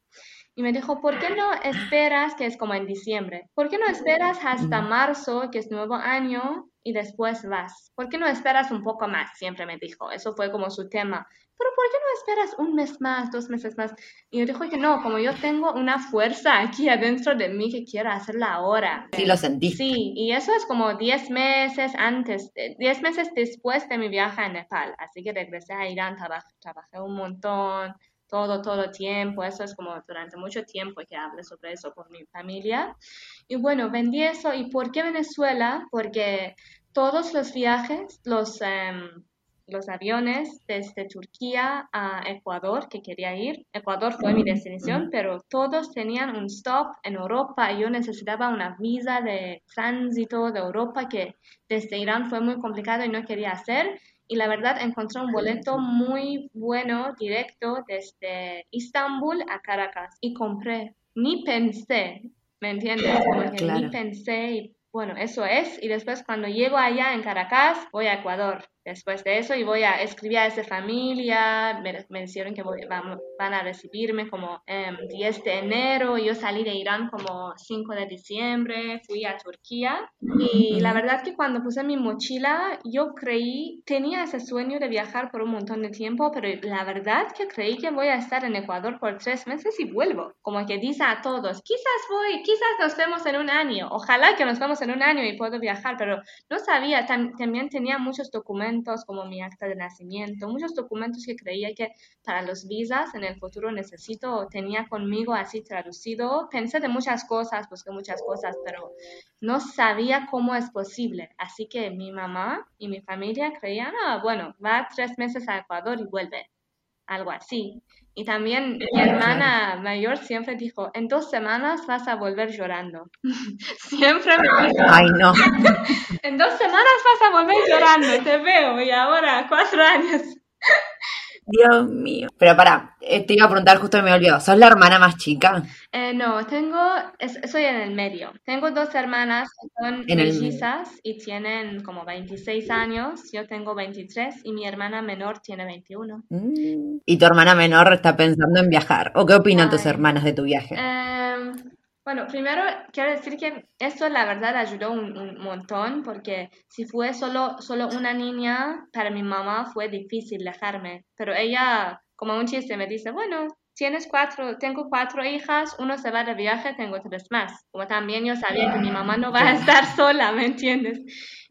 [0.57, 3.85] Y me dijo, ¿por qué no esperas, que es como en diciembre, ¿por qué no
[3.85, 7.91] esperas hasta marzo, que es nuevo año, y después vas?
[7.93, 9.37] ¿Por qué no esperas un poco más?
[9.37, 11.27] Siempre me dijo, eso fue como su tema.
[11.59, 13.93] Pero ¿por qué no esperas un mes más, dos meses más?
[14.31, 17.85] Y yo dijo que no, como yo tengo una fuerza aquí adentro de mí que
[17.85, 19.07] quiero hacerla ahora.
[19.13, 19.71] Sí, lo sentí.
[19.73, 24.49] Sí, y eso es como 10 meses antes, 10 meses después de mi viaje a
[24.49, 24.95] Nepal.
[24.97, 27.93] Así que regresé a Irán, trabajé un montón,
[28.27, 29.43] todo, todo tiempo.
[29.43, 32.95] Eso es como durante mucho tiempo que hablé sobre eso con mi familia.
[33.47, 34.53] Y bueno, vendí eso.
[34.53, 35.87] ¿Y por qué Venezuela?
[35.91, 36.55] Porque
[36.93, 39.23] todos los viajes, los, em,
[39.67, 45.91] los aviones desde Turquía a Ecuador, que quería ir, Ecuador fue mi destinación, pero todos
[45.91, 51.35] tenían un stop en Europa y yo necesitaba una visa de tránsito de Europa que
[51.67, 55.77] desde Irán fue muy complicado y no quería hacer y la verdad encontré un boleto
[55.77, 60.95] muy bueno, directo, desde Istambul a Caracas y compré.
[61.15, 62.21] Ni pensé,
[62.61, 63.23] ¿me entiendes?
[63.25, 65.81] Como que ni pensé y bueno, eso es.
[65.81, 69.83] Y después cuando llego allá en Caracas, voy a Ecuador después de eso y voy
[69.83, 75.07] a escribir a esa familia, me, me dijeron que van, a recibirme como eh, em,
[75.07, 80.79] 10 de enero, yo salí de Irán como 5 de diciembre, fui a Turquía y
[80.79, 85.41] la verdad que cuando puse mi mochila yo creí, tenía ese sueño de viajar por
[85.41, 88.99] un montón de tiempo, pero la verdad que creí que voy a estar en Ecuador
[88.99, 93.25] por tres meses y vuelvo, como que dice a todos, quizás voy, quizás nos vemos
[93.25, 96.59] en un año, ojalá que nos vemos en un año y puedo viajar, pero no
[96.59, 101.93] sabía, también tenía muchos documentos como mi acta de nacimiento, muchos documentos que creía que
[102.23, 106.47] para los visas en el futuro necesito, tenía conmigo así traducido.
[106.51, 108.91] Pensé de muchas cosas, busqué muchas cosas, pero
[109.41, 111.29] no sabía cómo es posible.
[111.37, 115.99] Así que mi mamá y mi familia creían, ah, bueno, va tres meses a Ecuador
[115.99, 116.49] y vuelve,
[117.07, 117.81] algo así.
[118.13, 123.11] Y también mi hermana mayor siempre dijo, en dos semanas vas a volver llorando.
[123.77, 125.33] siempre me dijo, ay no.
[126.23, 130.21] en dos semanas vas a volver llorando, te veo, y ahora cuatro años.
[131.47, 132.27] Dios mío.
[132.37, 134.39] Pero para, eh, te iba a preguntar, justo me olvidó.
[134.39, 135.63] ¿Sos la hermana más chica?
[135.91, 136.79] Eh, no, tengo,
[137.49, 138.31] soy en el medio.
[138.43, 143.31] Tengo dos hermanas que son mellizas y tienen como 26 años.
[143.31, 146.23] Yo tengo 23 y mi hermana menor tiene 21.
[146.29, 146.97] Mm.
[147.05, 149.11] ¿Y tu hermana menor está pensando en viajar?
[149.15, 150.75] ¿O qué opinan tus hermanas de tu viaje?
[150.77, 151.51] Eh,
[152.07, 152.61] bueno, primero
[152.93, 158.13] quiero decir que esto la verdad ayudó un, montón porque si fue solo, solo una
[158.13, 163.47] niña, para mi mamá fue difícil dejarme, pero ella como un chiste me dice, bueno,
[163.77, 167.65] tienes cuatro, tengo cuatro hijas, uno se va de viaje, tengo tres más.
[167.71, 170.99] Como también yo sabía que mi mamá no va a estar sola, ¿me entiendes?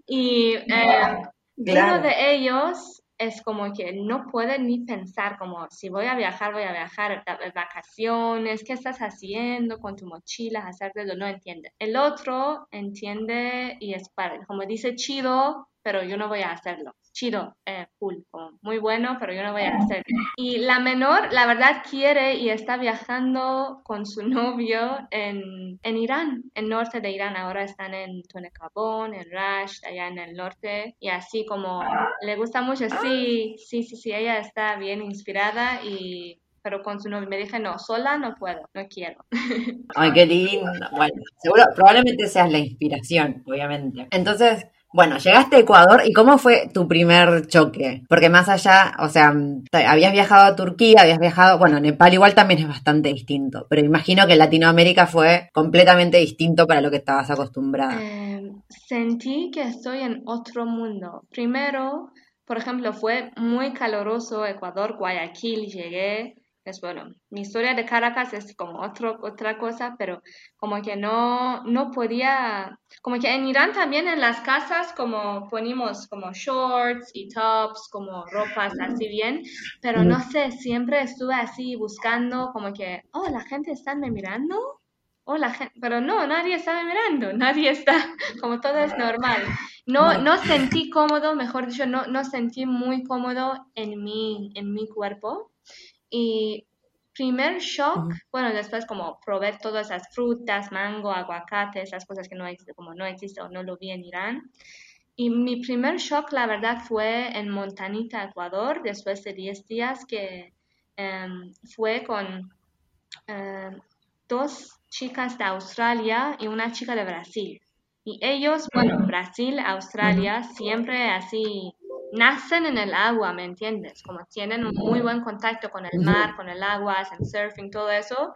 [0.06, 1.16] Y eh,
[1.56, 6.52] uno de ellos es como que no puede ni pensar como si voy a viajar,
[6.52, 10.66] voy a viajar, vacaciones, ¿qué estás haciendo con tu mochila?
[10.66, 11.72] Hacerlo, no entiende.
[11.78, 16.92] El otro entiende y es para, como dice chido, pero yo no voy a hacerlo
[17.16, 18.26] chido, eh, cool,
[18.60, 20.02] muy bueno, pero yo no voy a hacer.
[20.36, 26.42] Y la menor, la verdad, quiere y está viajando con su novio en, en Irán,
[26.54, 27.36] en norte de Irán.
[27.36, 30.94] Ahora están en Tonekabón, en Rash, allá en el norte.
[31.00, 31.82] Y así como
[32.20, 37.08] le gusta mucho, sí, sí, sí, sí, ella está bien inspirada y pero con su
[37.08, 39.24] novio me dije, no, sola no puedo, no quiero.
[39.94, 40.68] Ay, qué lindo.
[40.90, 44.08] Bueno, seguro, probablemente seas la inspiración, obviamente.
[44.10, 48.02] Entonces, bueno, llegaste a Ecuador y ¿cómo fue tu primer choque?
[48.08, 49.34] Porque más allá, o sea,
[49.86, 54.26] habías viajado a Turquía, habías viajado, bueno, Nepal igual también es bastante distinto, pero imagino
[54.26, 58.02] que Latinoamérica fue completamente distinto para lo que estabas acostumbrada.
[58.02, 61.24] Eh, sentí que estoy en otro mundo.
[61.30, 62.08] Primero,
[62.46, 66.36] por ejemplo, fue muy caluroso Ecuador, Guayaquil, llegué
[66.70, 67.14] es bueno.
[67.30, 70.22] Mi historia de Caracas es como otro, otra cosa, pero
[70.56, 76.08] como que no, no podía, como que en Irán también en las casas como ponimos
[76.08, 79.42] como shorts y tops, como ropas así bien,
[79.80, 84.80] pero no sé, siempre estuve así buscando como que, oh, la gente está me mirando.
[85.28, 89.42] Oh, la gente, pero no, nadie está mirando, nadie está, como todo es normal.
[89.84, 94.88] No, no sentí cómodo, mejor dicho, no, no sentí muy cómodo en mi, en mi
[94.88, 95.50] cuerpo.
[96.10, 96.66] Y
[97.16, 102.46] primer shock, bueno, después como probé todas esas frutas, mango, aguacate, esas cosas que no
[102.46, 104.50] existen, como no existen o no lo vi en Irán.
[105.16, 110.52] Y mi primer shock, la verdad, fue en Montanita, Ecuador, después de 10 días que
[110.96, 112.50] em, fue con
[113.26, 113.80] em,
[114.28, 117.60] dos chicas de Australia y una chica de Brasil.
[118.04, 121.74] Y ellos, bueno, Brasil, Australia, siempre así
[122.12, 124.02] nacen en el agua, ¿me entiendes?
[124.02, 127.90] Como tienen un muy buen contacto con el mar, con el agua, hacen surfing, todo
[127.90, 128.34] eso.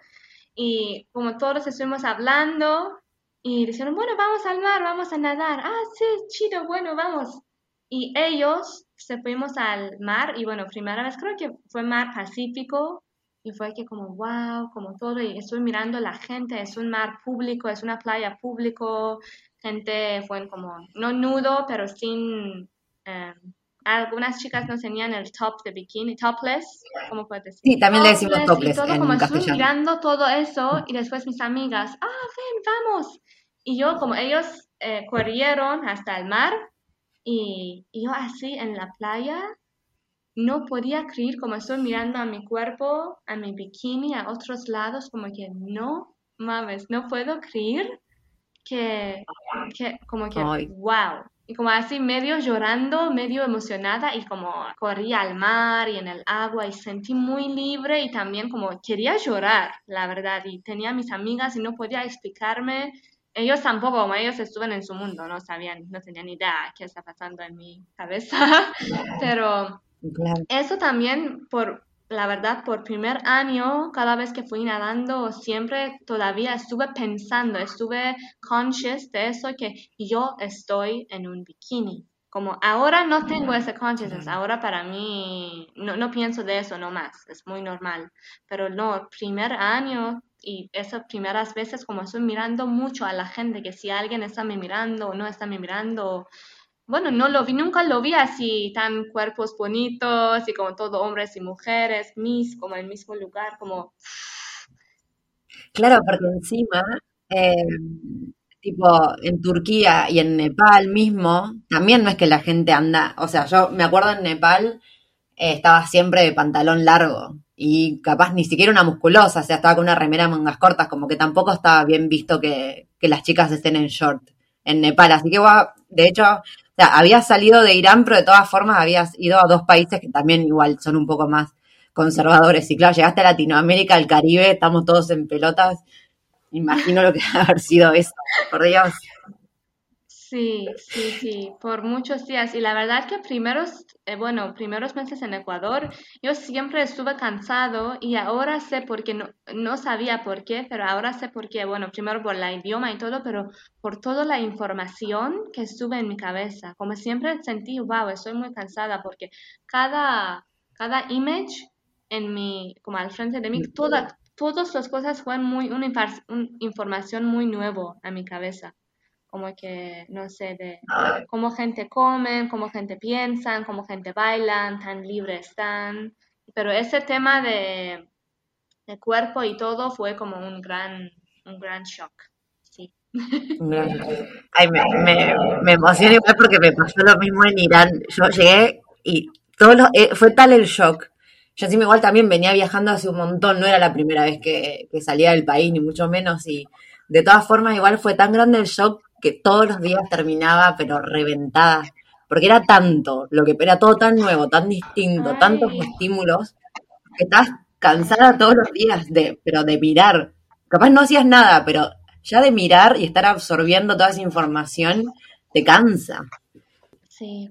[0.55, 3.01] y como todos estuvimos hablando
[3.43, 5.61] y dijeron, bueno, vamos al mar, vamos a nadar.
[5.65, 7.41] Ah, sí, chido, bueno, vamos.
[7.89, 13.03] Y ellos se fuimos al mar y bueno, primera vez creo que fue mar Pacífico
[13.43, 17.21] y fue que como, wow, como todo, y estoy mirando la gente, es un mar
[17.25, 19.21] público, es una playa público,
[19.59, 22.69] gente fue como, no nudo, pero sin,
[23.07, 23.35] eh,
[23.85, 27.61] algunas chicas no tenían el top de bikini, topless, ¿cómo puedes decir?
[27.63, 28.77] Sí, también le decimos topless.
[28.77, 33.21] Y todo como estoy mirando todo eso y después mis amigas, ah, ven, vamos.
[33.65, 34.47] Y yo, como ellos
[34.81, 36.53] eh, corrieron hasta el mar
[37.25, 39.41] y, y yo así en la playa,
[40.37, 45.11] no podía creer como estoy mirando a mi cuerpo, a mi bikini, a otros lados,
[45.11, 48.01] como que no mames, no puedo creer
[48.65, 49.25] que,
[49.77, 51.25] que como que, wow.
[51.51, 56.23] Y como así medio llorando, medio emocionada y como corría al mar y en el
[56.25, 60.45] agua y sentí muy libre y también como quería llorar, la verdad.
[60.45, 62.93] Y tenía mis amigas y no podía explicarme.
[63.35, 67.03] Ellos tampoco, como ellos estuvieron en su mundo, no sabían, no tenían idea qué está
[67.03, 68.39] pasando en mi cabeza.
[69.21, 69.83] Pero
[70.49, 76.55] eso también, por la verdad, por primer año, cada vez que fui nadando, siempre todavía
[76.55, 82.05] estuve pensando, estuve conscious de eso, que yo estoy en un bikini.
[82.29, 86.91] Como ahora no tengo ese consciousness, ahora para mí no, no pienso de eso no
[86.91, 88.11] más, es muy normal.
[88.49, 93.63] Pero no, primer año y esas primeras veces como estoy mirando mucho a la gente,
[93.63, 96.27] que si alguien está me mirando o no está me mirando,
[96.91, 101.37] bueno, no lo vi, nunca lo vi así, tan cuerpos bonitos y como todo hombres
[101.37, 103.95] y mujeres, mis, como el mismo lugar, como...
[105.73, 106.83] Claro, porque encima,
[107.29, 108.87] em, tipo
[109.23, 113.47] en Turquía y en Nepal mismo, también no es que la gente anda, o sea,
[113.47, 114.81] yo me acuerdo en Nepal
[115.37, 119.77] eh, estaba siempre de pantalón largo y capaz ni siquiera una musculosa, o sea, estaba
[119.77, 123.53] con una remera mangas cortas, como que tampoco estaba bien visto que, que las chicas
[123.53, 124.31] estén en short
[124.65, 125.39] en Nepal, así que
[125.89, 126.43] de hecho
[126.81, 130.09] sea, habías salido de Irán, pero de todas formas habías ido a dos países que
[130.09, 131.51] también igual son un poco más
[131.93, 132.71] conservadores.
[132.71, 135.81] Y claro, llegaste a Latinoamérica, al Caribe, estamos todos en pelotas.
[136.53, 138.13] Imagino lo que ha haber sido eso,
[138.51, 138.93] por Dios.
[140.31, 142.55] Sí, sí, sí, por muchos días.
[142.55, 147.97] Y la verdad que primeros, eh, bueno, primeros meses en Ecuador, yo siempre estuve cansado
[148.01, 151.65] y ahora sé por qué, no, no sabía por qué, pero ahora sé por qué.
[151.65, 153.49] Bueno, primero por la idioma y todo, pero
[153.81, 156.75] por toda la información que estuve en mi cabeza.
[156.77, 159.31] Como siempre sentí, wow, estoy muy cansada porque
[159.67, 161.71] cada, cada image
[162.09, 165.89] en mi, como al frente de mí, toda, todas las cosas fueron muy, una,
[166.29, 168.75] una información muy nueva a mi cabeza
[169.31, 170.81] como que, no sé, de
[171.29, 176.15] cómo gente come, cómo gente piensa, cómo gente bailan, tan libres están.
[176.53, 178.09] Pero ese tema de,
[178.87, 181.11] de cuerpo y todo fue como un gran,
[181.47, 182.13] un gran shock.
[182.63, 182.93] Sí.
[184.53, 187.91] Ay, me, me, me emocioné porque me pasó lo mismo en Irán.
[188.09, 191.11] Yo llegué y todo lo, eh, fue tal el shock.
[191.55, 194.89] Yo sí, igual también venía viajando hace un montón, no era la primera vez que,
[194.91, 196.67] que salía del país, ni mucho menos, y
[197.09, 201.01] de todas formas igual fue tan grande el shock que todos los días terminaba, pero
[201.01, 201.83] reventada,
[202.29, 206.55] porque era tanto, lo que era todo tan nuevo, tan distinto, tantos estímulos,
[207.17, 207.49] que estás
[207.79, 210.33] cansada todos los días de, pero de mirar.
[210.69, 211.91] Capaz no hacías nada, pero
[212.23, 215.13] ya de mirar y estar absorbiendo toda esa información
[215.53, 216.23] te cansa.
[217.09, 217.51] Sí,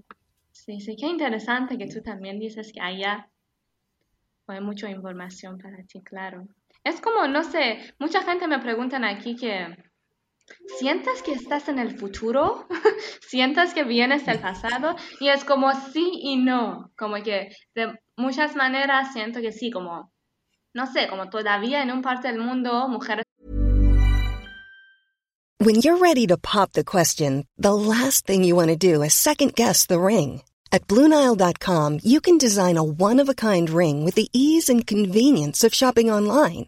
[0.51, 3.27] sí, sí, qué interesante que tú también dices que allá
[4.45, 6.47] fue mucha información para ti, claro.
[6.83, 9.75] Es como, no sé, mucha gente me preguntan aquí que
[10.77, 12.67] ¿Sientas que estás en el futuro?
[13.21, 14.95] ¿Sientas que vienes del pasado?
[15.19, 20.11] Y es como sí y no, como que de muchas maneras siento que sí, como,
[20.73, 23.25] no sé, como todavía en un parte del mundo mujeres.
[25.61, 29.13] When you're ready to pop the question, the last thing you want to do is
[29.13, 30.41] second guess the ring.
[30.71, 36.09] At Bluenile.com, you can design a one-of-a-kind ring with the ease and convenience of shopping
[36.09, 36.67] online.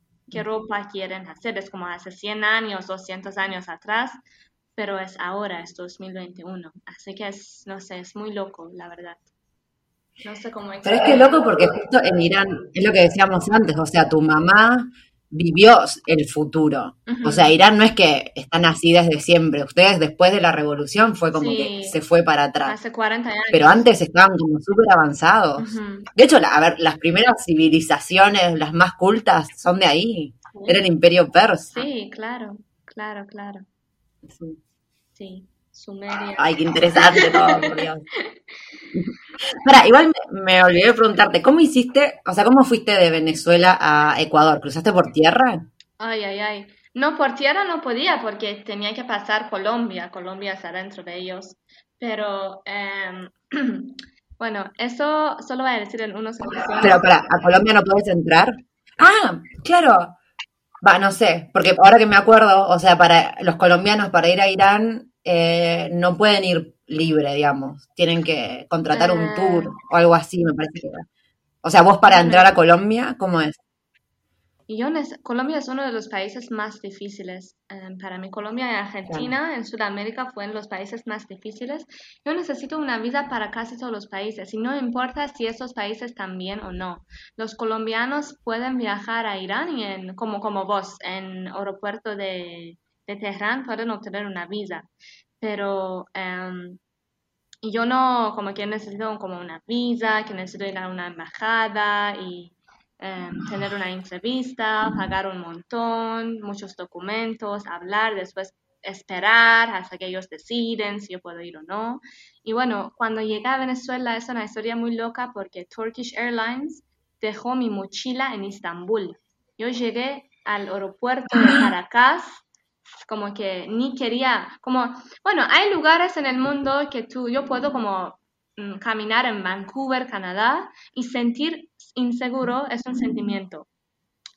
[0.31, 1.57] qué ropa quieren hacer.
[1.57, 4.11] Es como hace 100 años, 200 años atrás,
[4.73, 6.71] pero es ahora, es 2021.
[6.85, 9.17] Así que es, no sé, es muy loco, la verdad.
[10.25, 13.01] No sé cómo Pero es que es loco porque justo en Irán, es lo que
[13.01, 14.89] decíamos antes, o sea, tu mamá
[15.31, 16.97] vivió el futuro.
[17.25, 19.63] O sea, Irán no es que están así desde siempre.
[19.63, 21.57] Ustedes después de la revolución fue como Sí.
[21.57, 22.73] que se fue para atrás.
[22.79, 23.43] Hace 40 años.
[23.51, 25.63] Pero antes estaban como súper avanzados.
[26.15, 30.33] De hecho, la- a ver, las primeras civilizaciones, las más cultas, son de ahí.
[30.67, 31.81] Era el imperio persa.
[31.81, 33.61] Sí, claro, claro, claro.
[34.27, 34.57] Sí.
[35.13, 36.35] Sí, Sumeria.
[36.37, 37.99] Ay, qué interesante todo, por Dios.
[39.65, 43.77] Para, igual me, me olvidé de preguntarte, ¿cómo hiciste, o sea, cómo fuiste de Venezuela
[43.79, 44.59] a Ecuador?
[44.59, 45.65] ¿Cruzaste por tierra?
[45.97, 46.67] Ay, ay, ay.
[46.93, 50.11] No, por tierra no podía porque tenía que pasar Colombia.
[50.11, 51.55] Colombia está dentro de ellos.
[51.97, 53.29] Pero, em,
[54.37, 56.63] bueno, eso solo voy a decir en unos segundos.
[56.81, 58.53] Pero para, ¿a Colombia no puedes entrar?
[58.97, 60.17] Ah, claro.
[60.85, 64.41] Va, no sé, porque ahora que me acuerdo, o sea, para los colombianos para ir
[64.41, 67.87] a Irán eh, no pueden ir libre, digamos.
[67.95, 69.33] Tienen que contratar un Ah.
[69.35, 71.07] tour o algo así, me parece que era.
[71.61, 73.55] O sea, vos para entrar a Colombia, ¿cómo es?
[74.67, 74.87] Yo,
[75.21, 77.57] Colombia es uno de los países más difíciles.
[77.69, 81.85] em, para mí, Colombia y Argentina en Sudamérica fueron los países más difíciles.
[82.25, 86.13] Yo necesito una visa para casi todos los países y no importa si esos países
[86.15, 87.05] también o no.
[87.37, 92.77] Los colombianos pueden viajar a Irán y en, como, como vos, en aeropuerto de,
[93.07, 94.89] de Teherán pueden obtener una visa.
[95.39, 96.77] Pero em,
[97.61, 102.53] yo no, como que necesito como una visa, que necesito ir a una embajada y
[102.99, 110.27] em, tener una entrevista, pagar un montón, muchos documentos, hablar, después esperar hasta que ellos
[110.29, 112.01] deciden si yo puedo ir o no.
[112.43, 116.83] Y bueno, cuando llegué a Venezuela es una historia muy loca porque Turkish Airlines
[117.19, 119.17] dejó mi mochila en Istambul.
[119.57, 122.23] Yo llegué al aeropuerto de Caracas
[123.07, 127.71] como que ni quería, como, bueno, hay lugares en el mundo que tú, yo puedo
[127.71, 128.19] como
[128.57, 133.67] mm, caminar en Vancouver, Canadá, y sentir inseguro es un sentimiento.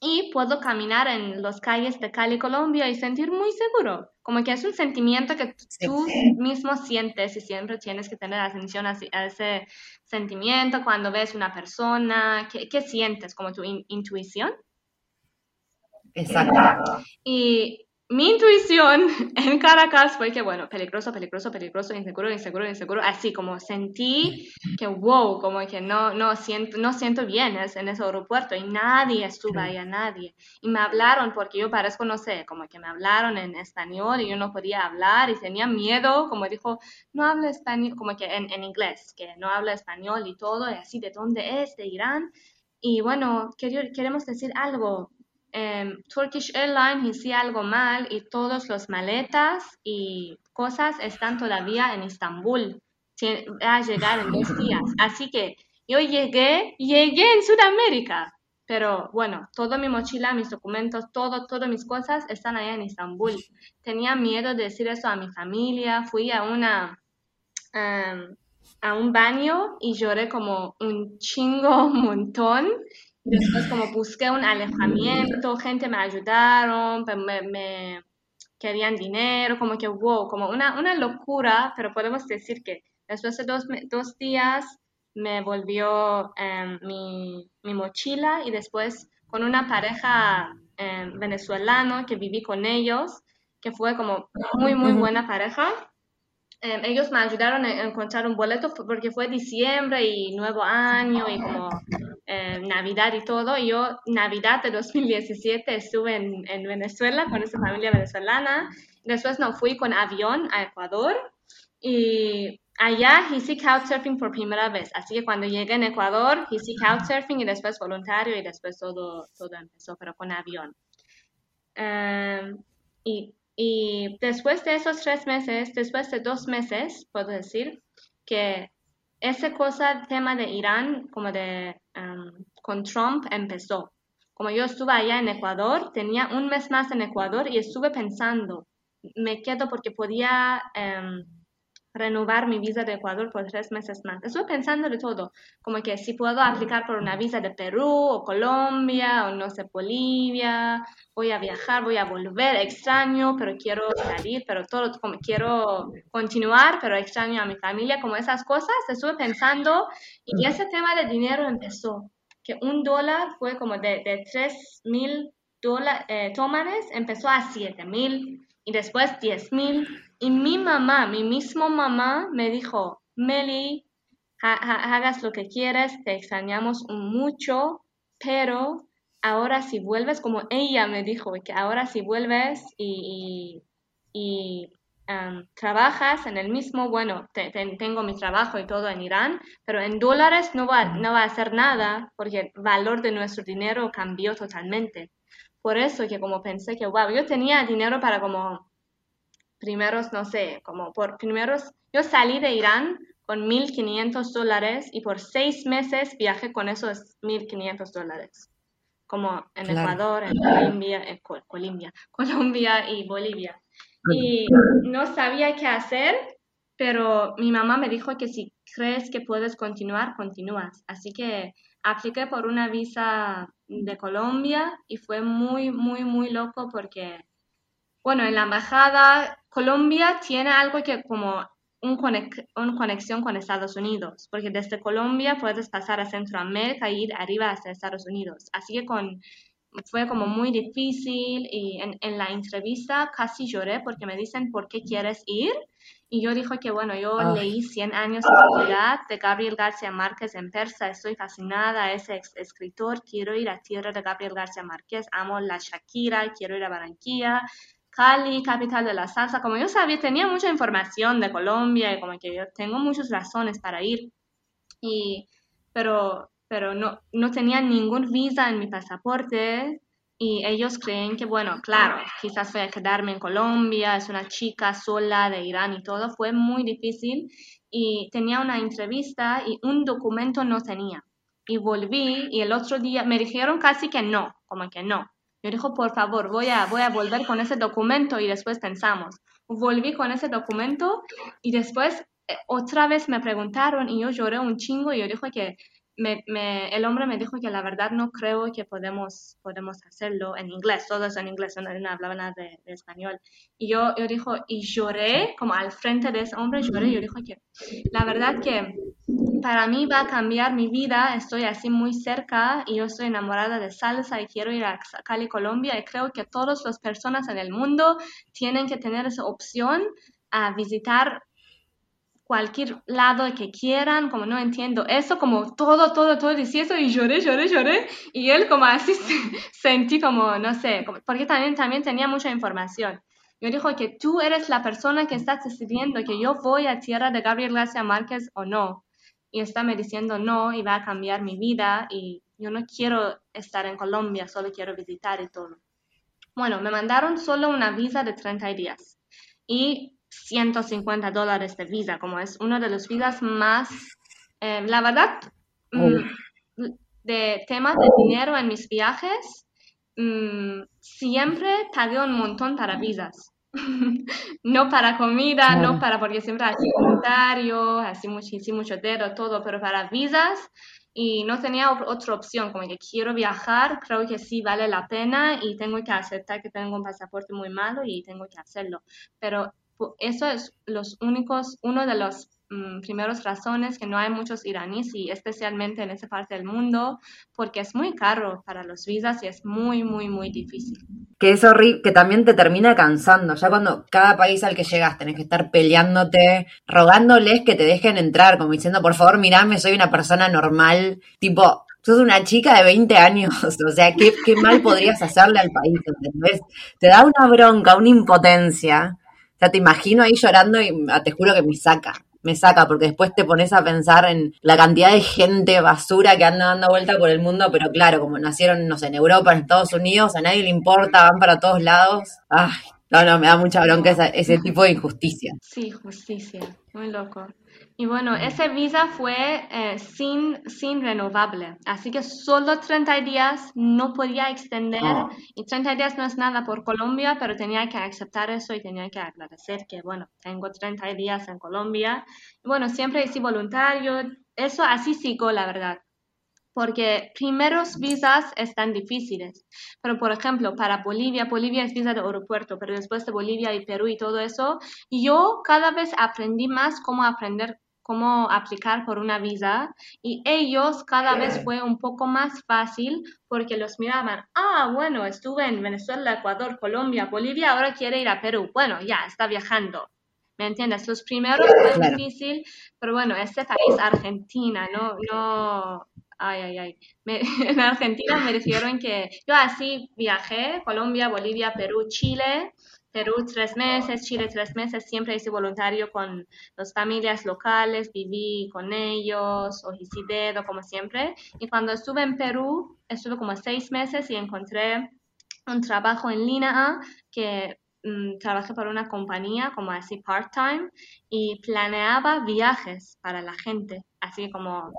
[0.00, 4.10] Y puedo caminar en las calles de Cali, Colombia, y sentir muy seguro.
[4.22, 8.86] Como que es un sentimiento que tú mismo sientes y siempre tienes que tener atención
[8.86, 9.66] a, a ese
[10.04, 12.48] sentimiento cuando ves una persona.
[12.52, 13.34] ¿Qué, qué sientes?
[13.34, 14.52] Como tu in- intuición.
[16.14, 17.04] Exacto.
[17.24, 23.32] Y mi intuición en Caracas fue que, bueno, peligroso, peligroso, peligroso, inseguro, inseguro, inseguro, así
[23.32, 28.54] como sentí que, wow, como que no, no siento, no siento bien en ese aeropuerto
[28.54, 30.34] y nadie estuvo ahí, a nadie.
[30.60, 34.28] Y me hablaron porque yo parezco, no sé, como que me hablaron en español y
[34.28, 36.78] yo no podía hablar y tenía miedo, como dijo,
[37.14, 40.74] no habla español, como que en, en inglés, que no habla español y todo, y
[40.74, 41.74] así, ¿de dónde es?
[41.76, 42.30] ¿De Irán?
[42.80, 45.10] Y bueno, quer- queremos decir algo
[45.54, 52.02] em, Turkish Airlines hacía algo mal y todas las maletas y cosas están todavía en
[52.02, 52.80] Estambul.
[53.62, 54.82] Va a llegar en dos días.
[54.98, 58.32] Así que yo llegué, llegué en Sudamérica.
[58.66, 63.34] Pero bueno, toda mi mochila, mis documentos, todo, todas mis cosas están allá en Estambul.
[63.82, 66.02] Tenía miedo de decir eso a mi familia.
[66.04, 66.98] Fui a una,
[67.72, 68.34] em,
[68.80, 72.68] a un baño y lloré como un chingo, un montón.
[73.24, 78.04] Después como busqué un alejamiento, gente me ayudaron, me, me
[78.58, 83.44] querían dinero, como que wow, como una, una locura, pero podemos decir que después de
[83.44, 84.64] dos, dos días
[85.14, 92.42] me volvió em, mi, mi mochila y después con una pareja em, venezolano que viví
[92.42, 93.22] con ellos,
[93.60, 95.68] que fue como muy, muy buena pareja.
[96.60, 101.40] Em, ellos me ayudaron a encontrar un boleto porque fue diciembre y nuevo año y
[101.40, 101.70] como
[102.26, 103.58] eh, Navidad y todo.
[103.58, 108.70] Yo, Navidad de 2017, estuve en, en Venezuela con esa familia venezolana.
[109.04, 111.16] Después no fui con avión a Ecuador
[111.80, 114.90] y allá hice couchsurfing por primera vez.
[114.94, 119.54] Así que cuando llegué en Ecuador, hice couchsurfing y después voluntario y después todo, todo
[119.54, 120.74] empezó, pero con avión.
[121.74, 122.56] Em,
[123.04, 127.82] y, y después de esos tres meses, después de dos meses, puedo decir
[128.24, 128.70] que
[129.24, 133.90] esa cosa, tema de Irán, como de em, con Trump, empezó.
[134.34, 138.66] Como yo estuve allá en Ecuador, tenía un mes más en Ecuador y estuve pensando,
[139.16, 141.24] me quedo porque podía em,
[141.94, 144.22] renovar mi visa de Ecuador por tres meses más.
[144.22, 145.32] Estuve pensando de todo,
[145.62, 149.64] como que si puedo aplicar por una visa de Perú o Colombia o no sé,
[149.72, 150.84] Bolivia,
[151.14, 156.78] voy a viajar, voy a volver, extraño, pero quiero salir, pero todo, como quiero continuar,
[156.80, 159.86] pero extraño a mi familia, como esas cosas, estuve pensando
[160.24, 162.10] y ese tema de dinero empezó,
[162.42, 165.32] que un dólar fue como de, de 3 mil
[166.08, 169.86] eh, dólares, empezó a 7 mil y después 10 mil
[170.18, 173.86] y mi mamá, mi mismo mamá, me dijo, Meli,
[174.40, 177.82] hagas lo que quieres, te extrañamos mucho,
[178.18, 178.88] pero
[179.22, 183.62] ahora si vuelves, como ella me dijo, que ahora si vuelves y,
[185.54, 187.28] trabajas en el mismo, bueno,
[187.78, 191.26] tengo mi trabajo y todo en Irán, pero en dólares no va, no va a
[191.26, 195.10] hacer nada porque el valor de nuestro dinero cambió totalmente.
[195.60, 198.70] Por eso que como pensé que, wow, yo tenía dinero para como
[199.58, 205.18] primeros, no sé, como por primeros, yo salí de Irán con 1.500 dólares y por
[205.18, 208.50] seis meses viajé con esos 1.500 dólares,
[209.06, 213.60] como en Ecuador, en Colombia, en Colombia, Colombia y Bolivia.
[214.12, 214.46] Y
[214.82, 216.14] no sabía qué hacer,
[216.76, 220.84] pero mi mamá me dijo que si crees que puedes continuar, continúas.
[220.86, 227.24] Así que apliqué por una visa de Colombia y fue muy, muy, muy loco porque,
[228.02, 231.46] bueno, en la embajada Colombia tiene algo que como
[231.80, 231.98] un
[232.56, 237.50] una conexión con Estados Unidos, porque desde Colombia puedes pasar a Centroamérica e ir arriba
[237.50, 238.48] hacia Estados Unidos.
[238.52, 239.20] Así que con,
[239.90, 244.66] fue como muy difícil y en, en, la entrevista casi lloré porque me dicen, ¿por
[244.66, 245.52] qué quieres ir?
[246.08, 247.34] Y yo dije que, bueno, yo ah.
[247.34, 252.20] leí 100 años de soledad de Gabriel García Márquez en persa, estoy fascinada a ese
[252.36, 256.68] escritor, quiero ir a tierra de Gabriel García Márquez, amo la Shakira, quiero ir a
[256.68, 257.42] Barranquilla,
[257.94, 259.40] Cali, capital de la salsa.
[259.42, 263.60] Como yo sabía, tenía mucha información de Colombia y como que yo tengo muchas razones
[263.60, 264.10] para ir.
[264.80, 265.28] Y,
[265.72, 269.80] pero pero no, no tenía ningún visa en mi pasaporte
[270.18, 274.72] y ellos creen que, bueno, claro, quizás voy a quedarme en Colombia, es una chica
[274.72, 277.28] sola de Irán y todo, fue muy difícil
[277.70, 281.02] y tenía una entrevista y un documento no tenía.
[281.46, 285.10] Y volví y el otro día me dijeron casi que no, como que no.
[285.44, 289.14] Yo dijo, por favor, voy a, voy a volver con ese documento y después pensamos.
[289.46, 291.02] Volví con ese documento
[291.42, 295.30] y después eh, otra vez me preguntaron y yo lloré un chingo y yo dije
[295.30, 295.56] que
[295.98, 300.34] me, me, el hombre me dijo que la verdad no creo que podemos, podemos hacerlo
[300.34, 303.20] en inglés, todos en inglés, no, no hablaba nada de, español.
[303.58, 307.20] Y yo, yo dijo, y lloré como al frente de ese hombre, lloré, yo dijo
[307.22, 307.42] que
[307.92, 308.74] la verdad que
[309.44, 313.58] para mí va a cambiar mi vida, estoy así muy cerca y yo estoy enamorada
[313.58, 317.36] de salsa y quiero ir a Cali, Colombia y creo que todas las personas en
[317.36, 317.98] el mundo
[318.32, 319.82] tienen que tener esa opción
[320.30, 321.24] a visitar
[322.22, 326.88] cualquier lado que quieran, como no entiendo eso, como todo, todo, todo, y eso, y
[326.88, 328.94] lloré, lloré, lloré, y él como así
[329.52, 332.98] sentí como, no sé, porque también, también tenía mucha información.
[333.42, 337.10] Yo dijo que tú eres la persona que estás decidiendo que yo voy a tierra
[337.10, 338.83] de Gabriel García Márquez o no.
[339.34, 343.18] Y está me diciendo no y va a cambiar mi vida y yo no quiero
[343.32, 345.56] estar en Colombia, solo quiero visitar y todo.
[346.36, 348.96] Bueno, me mandaron solo una visa de 30 días.
[349.44, 353.70] Y 150 dólares de visa, como es uno de los visas más,
[354.40, 355.18] eh, la verdad,
[355.72, 356.66] mm,
[357.02, 359.48] de temas de dinero en mis viajes,
[359.96, 363.33] mm, siempre pagué un montón para visas.
[364.42, 369.60] no para comida, no para, porque siempre así voluntario, así muchísimo, mucho dedo, todo, pero
[369.60, 370.50] para visas
[370.92, 375.40] y no tenía otra opción, como que quiero viajar, creo que sí vale la pena
[375.42, 378.82] y tengo que aceptar que tengo un pasaporte muy malo y tengo que hacerlo.
[379.18, 379.52] Pero
[379.98, 385.10] eso es los únicos, uno de los mm, razones que no hay muchos iraníes y
[385.10, 386.98] especialmente en esa parte del mundo
[387.34, 390.78] porque es muy caro para los visas y es muy, muy, muy difícil.
[391.18, 394.98] Que es horrible, que también te termina cansando, ya cuando cada país al que llegas
[394.98, 399.72] tenés que estar peleándote, rogándoles que te dejen entrar, como diciendo, por favor, mirame, soy
[399.72, 403.34] una persona normal, tipo, sos una chica de 20 años,
[403.66, 405.78] o sea, ¿qué, qué mal podrías hacerle al país?
[405.86, 406.40] ¿entendés?
[406.78, 408.98] Te da una bronca, una impotencia.
[409.34, 411.92] O sea, te imagino ahí llorando y ah, te juro que me saca,
[412.24, 416.24] me saca, porque después te pones a pensar en la cantidad de gente basura que
[416.24, 419.40] anda dando vuelta por el mundo, pero claro, como nacieron, no sé, en Europa, en
[419.40, 422.08] Estados Unidos, a nadie le importa, van para todos lados.
[422.28, 422.50] Ay,
[422.90, 425.32] no, no, me da mucha bronca ese tipo de injusticia.
[425.40, 426.40] Sí, justicia,
[426.72, 427.26] muy loco.
[427.76, 433.92] Y bueno, ese visa fue eh, sin, sin renovable, así que solo 30 días no
[433.92, 435.08] podía extender Ah.
[435.34, 438.88] y 30 días no es nada por Colombia, pero tenía que aceptar eso y tenía
[438.90, 442.04] que agradecer que, bueno, tengo 30 días en Colombia.
[442.44, 444.02] Y bueno, siempre hice voluntario,
[444.36, 445.78] eso así sigo, la verdad.
[446.52, 449.44] Porque primeros visas están difíciles.
[449.82, 453.66] Pero, por ejemplo, para Bolivia, Bolivia es visa de aeropuerto, pero después de Bolivia y
[453.66, 454.60] Perú y todo eso,
[454.90, 461.14] yo cada vez aprendí más cómo aprender, cómo aplicar por una visa y ellos cada
[461.16, 466.58] vez fue un poco más fácil porque los miraban, ah, bueno, estuve en Venezuela, Ecuador,
[466.58, 468.50] Colombia, Bolivia, ahora quiere ir a Perú.
[468.52, 469.88] Bueno, ya, está viajando.
[470.38, 470.88] ¿Me entiendes?
[470.88, 471.96] Los primeros fue Claro.
[471.96, 472.44] difícil,
[472.80, 475.86] pero bueno, este país, Argentina, no, no,
[476.18, 476.78] ay, ay, ay.
[477.04, 477.20] Me-
[477.56, 482.52] en Argentina me dijeron que yo así viajé, Colombia, Bolivia, Perú, Chile,
[482.94, 488.72] Perú tres meses, Chile tres meses, siempre hice voluntario con las familias locales, viví con
[488.72, 489.64] ellos,
[490.08, 491.16] dedo, como siempre.
[491.40, 494.90] Y cuando estuve en Perú, estuve como seis meses y encontré
[495.48, 496.78] un trabajo en línea
[497.10, 500.70] que mm, trabajé para una compañía como así part-time
[501.08, 504.72] y planeaba viajes para la gente, así como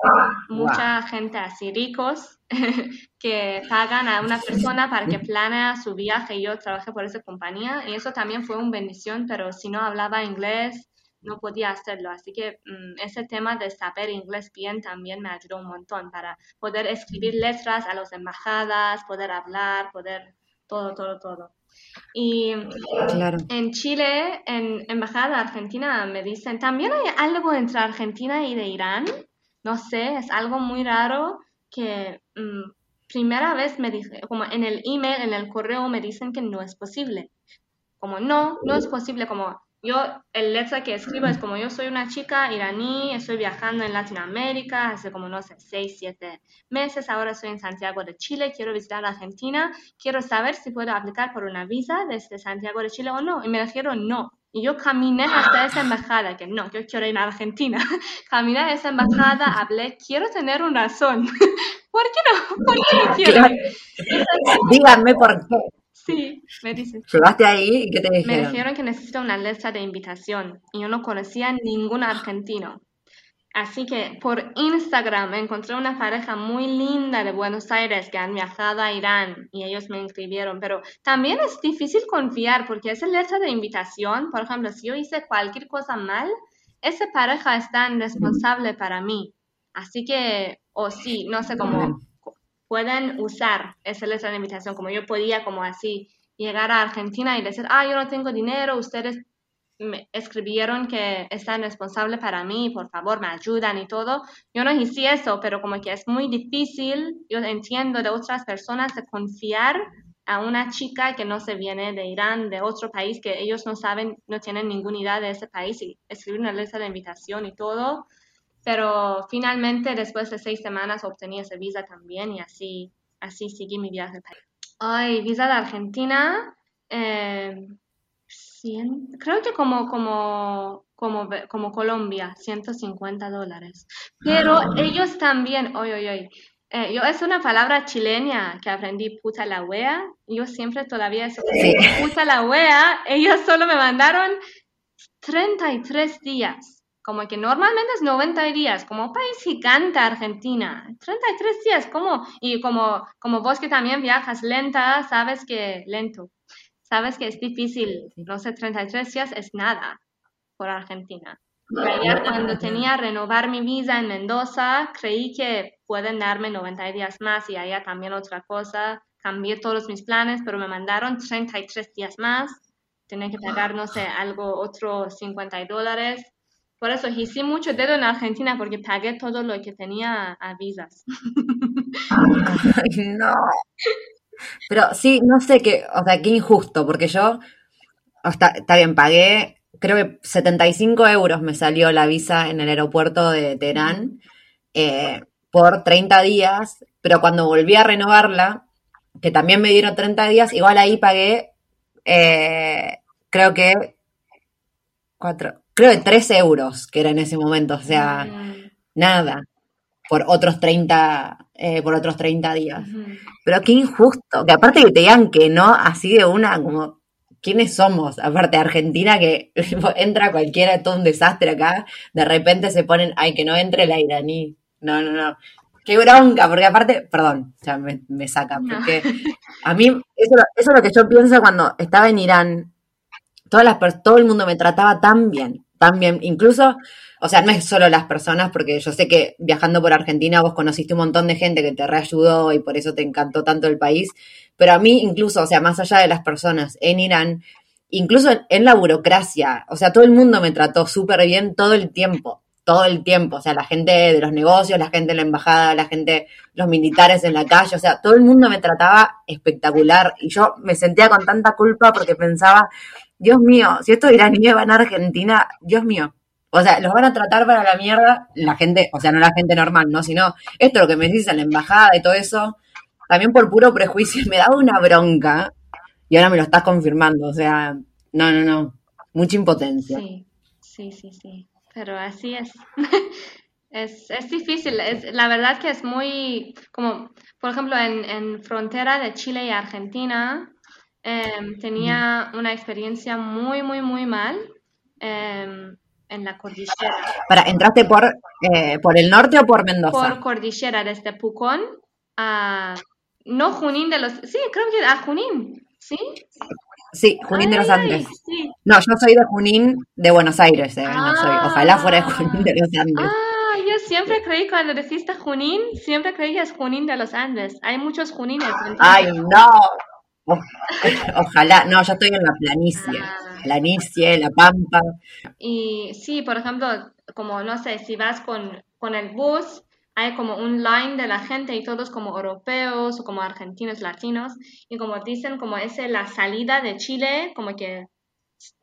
[0.49, 2.39] mucha gente así ricos
[3.20, 6.36] que pagan a una persona para que planea su viaje.
[6.36, 9.80] Y yo trabajé por esa compañía y eso también fue una bendición, pero si no
[9.80, 10.89] hablaba inglés
[11.26, 15.58] no podía hacerlo, así que mm, ese tema de saber inglés bien también me ayudó
[15.58, 20.36] un montón para poder escribir letras a las embajadas, poder hablar, poder
[20.68, 21.51] todo, todo, todo.
[22.13, 22.53] Y
[23.09, 23.38] Claro.
[23.49, 29.05] en Chile, en Embajada Argentina, me dicen, también hay algo entre Argentina y de Irán.
[29.63, 31.39] No sé, es algo muy raro
[31.71, 32.71] que mm,
[33.07, 36.61] primera vez me dije, como en el email, en el correo me dicen que no
[36.61, 37.32] es posible.
[37.99, 39.96] Como no, no es posible, como yo,
[40.34, 44.90] el letra que escribo es como yo soy una chica iraní, estoy viajando en Latinoamérica
[44.90, 49.06] hace como, no sé, seis, siete meses, ahora estoy en Santiago de Chile, quiero visitar
[49.06, 49.72] Argentina,
[50.02, 53.44] quiero saber si puedo aplicar por una visa desde Santiago de Chile o no.
[53.44, 54.32] Y me dijeron no.
[54.52, 57.78] Y yo caminé hasta esa embajada, que no, yo quiero ir a Argentina.
[58.30, 61.26] Caminé a esa embajada, hablé, quiero tener una razón.
[61.92, 62.56] ¿Por qué no?
[62.66, 63.48] ¿Por qué no quiero?
[64.72, 65.85] Díganme por qué.
[66.06, 67.01] Sí, me dicen.
[67.12, 68.76] Llegaste ahí y qué te Me dijeron.
[68.76, 72.82] que necesito una letra de invitación y yo no conocía ningún argentino.
[73.56, 78.82] Así que por Instagram encontré una pareja muy linda de Buenos Aires que han viajado
[78.82, 83.49] a Irán y ellos me inscribieron, pero también es difícil confiar porque esa letra de
[83.49, 86.30] invitación, por ejemplo, si yo hice cualquier cosa mal,
[86.82, 89.34] esa pareja es tan responsable para mí.
[89.74, 91.99] Así que, o sí, no sé cómo
[92.68, 97.41] pueden usar esa letra de invitación, como yo podía como así llegar a Argentina y
[97.41, 99.18] decir, ah, yo no tengo dinero, ustedes
[99.80, 104.24] me escribieron que están responsables para mí, por favor, me ayudan y todo.
[104.53, 108.95] Yo no hice eso, pero como que es muy difícil, yo entiendo de otras personas
[108.95, 109.76] de confiar
[110.26, 113.76] a una chica que no se viene de Irán, de otro país, que ellos no
[113.76, 117.53] saben, no tienen ninguna idea de ese país y escribir una letra de invitación y
[117.53, 118.07] todo.
[118.66, 123.89] Pero finalmente, después de seis semanas, obtení esa visa también y así, así seguí mi
[123.91, 124.43] viaje al país.
[124.80, 126.53] Ay, visa de Argentina,
[126.89, 127.55] eh,
[128.28, 133.88] cien- creo que como, como, como, como Colombia, 150 dólares.
[134.20, 136.30] Pero ellos también, oye, oye, oye,
[136.72, 140.03] eh, yo es una palabra chilena que aprendí, puta la wea.
[140.28, 141.41] Yo siempre todavía Sí.
[142.01, 143.01] puta la wea.
[143.07, 144.32] Ellos solo me mandaron
[145.20, 146.74] 33 días.
[147.06, 150.88] Como que normalmente es 90 días, como país gigante Argentina.
[150.99, 152.26] 33 días, ¿cómo?
[152.41, 156.32] Y como, como vos que también viajas lenta, sabes que lento.
[156.82, 160.01] Sabes que es difícil, no sé, 33 días es nada
[160.58, 161.39] por Argentina.
[161.68, 167.56] Cuando tenía renovar mi visa en Mendoza, creí que pueden darme 90 días más y
[167.56, 169.03] allá también otra cosa.
[169.18, 172.51] Cambié todos mis planes, pero me mandaron 33 días más.
[173.08, 176.24] Tenía que pagar, no sé, algo, otro 50 dólares.
[176.80, 181.05] Por eso hice mucho dedo en Argentina porque pagué todo lo que tenía a visas.
[182.09, 183.34] Ay, no.
[184.69, 187.39] Pero sí, no sé qué, o sea, qué injusto, porque yo,
[188.23, 192.69] o está, está bien, pagué, creo que 75 euros me salió la visa en el
[192.69, 194.21] aeropuerto de Teherán
[194.73, 195.21] eh,
[195.51, 198.65] por 30 días, pero cuando volví a renovarla,
[199.21, 201.51] que también me dieron 30 días, igual ahí pagué,
[202.03, 202.99] eh,
[203.30, 203.95] creo que,
[205.17, 209.43] cuatro, creo que 3 euros, que era en ese momento, o sea, Mm, nada,
[210.09, 212.88] por otros 30, eh, por otros 30 días.
[213.43, 216.99] Pero qué injusto, que aparte que te digan que no, así de una, como,
[217.41, 218.19] ¿quiénes somos?
[218.19, 219.51] Aparte Argentina, que
[219.95, 223.99] entra cualquiera, todo un desastre acá, de repente se ponen, ay, que no entre la
[223.99, 224.55] iraní.
[224.82, 225.38] No, no, no.
[225.84, 228.76] Qué bronca, porque aparte, perdón, ya me, me saca, No.
[228.78, 229.03] porque
[229.63, 232.73] a mí, eso, eso es lo que yo pienso cuando estaba en Irán,
[233.49, 236.78] todas las todo el mundo me trataba tan bien, tan bien, incluso,
[237.21, 240.53] o sea, no es solo las personas, porque yo sé que viajando por Argentina vos
[240.53, 243.78] conociste un montón de gente que te reayudó y por eso te encantó tanto el
[243.78, 244.09] país,
[244.55, 247.43] pero a mí incluso, o sea, más allá de las personas en Irán,
[247.89, 251.73] incluso en, en la burocracia, o sea, todo el mundo me trató súper bien todo
[251.73, 255.17] el tiempo, todo el tiempo, o sea, la gente de los negocios, la gente en
[255.17, 258.57] la embajada, la gente, los militares en la calle, o sea, todo el mundo me
[258.57, 262.67] trataba espectacular y yo me sentía con tanta culpa porque pensaba,
[263.18, 266.13] Dios mío, si estos iraníes van a Argentina, Dios mío,
[266.49, 269.32] o sea, los van a tratar para la mierda la gente, o sea, no la
[269.36, 270.03] gente normal, ¿no?
[270.03, 272.57] Sino esto lo que me decís en la embajada y todo eso,
[273.09, 275.51] también por puro prejuicio, me daba una bronca
[276.07, 277.74] y ahora me lo estás confirmando, o sea,
[278.13, 278.74] no, no, no,
[279.13, 279.97] mucha impotencia.
[279.97, 280.26] Sí,
[280.61, 281.49] sí, sí, sí.
[281.74, 282.51] Pero así es.
[283.76, 284.80] Es, es difícil.
[284.80, 287.09] Es, la verdad que es muy, como,
[287.41, 290.49] por ejemplo, en, en frontera de Chile y Argentina,
[291.06, 294.36] em, tenía una experiencia muy, muy, muy mal
[294.99, 295.78] em,
[296.10, 296.95] en la cordillera.
[297.30, 298.03] Para, ¿entraste por,
[298.41, 300.10] eh, por el norte o por Mendoza?
[300.10, 301.62] Por cordillera, desde Pucón
[302.18, 302.74] a...
[303.28, 304.14] No Junín de los...
[304.14, 305.97] Sí, creo que a Junín, ¿sí?
[306.93, 308.08] Sí, Junín de los Ay, Andes.
[308.26, 308.51] sí.
[308.64, 311.36] No, yo soy de Junín de Buenos Aires, eh, no soy.
[311.45, 312.12] Ojalá fuera de Ah.
[312.12, 313.06] Junín de los Andes.
[313.08, 317.58] Ah, yo siempre creí cuando dijiste Junín, siempre creí que es Junín de los Andes.
[317.64, 318.47] Hay muchos Junines.
[318.80, 319.49] Ay, no.
[320.26, 322.99] Ojalá, no, yo estoy en la planicie.
[323.01, 323.17] Ah.
[323.43, 324.82] Planicie, la pampa.
[325.38, 326.67] Y sí, por ejemplo,
[327.13, 329.63] como no sé, si vas con, con el bus,
[329.95, 334.34] hay como un line de la gente y todos como europeos o como argentinos, latinos,
[334.67, 337.88] y como dicen, como es la salida de Chile, como que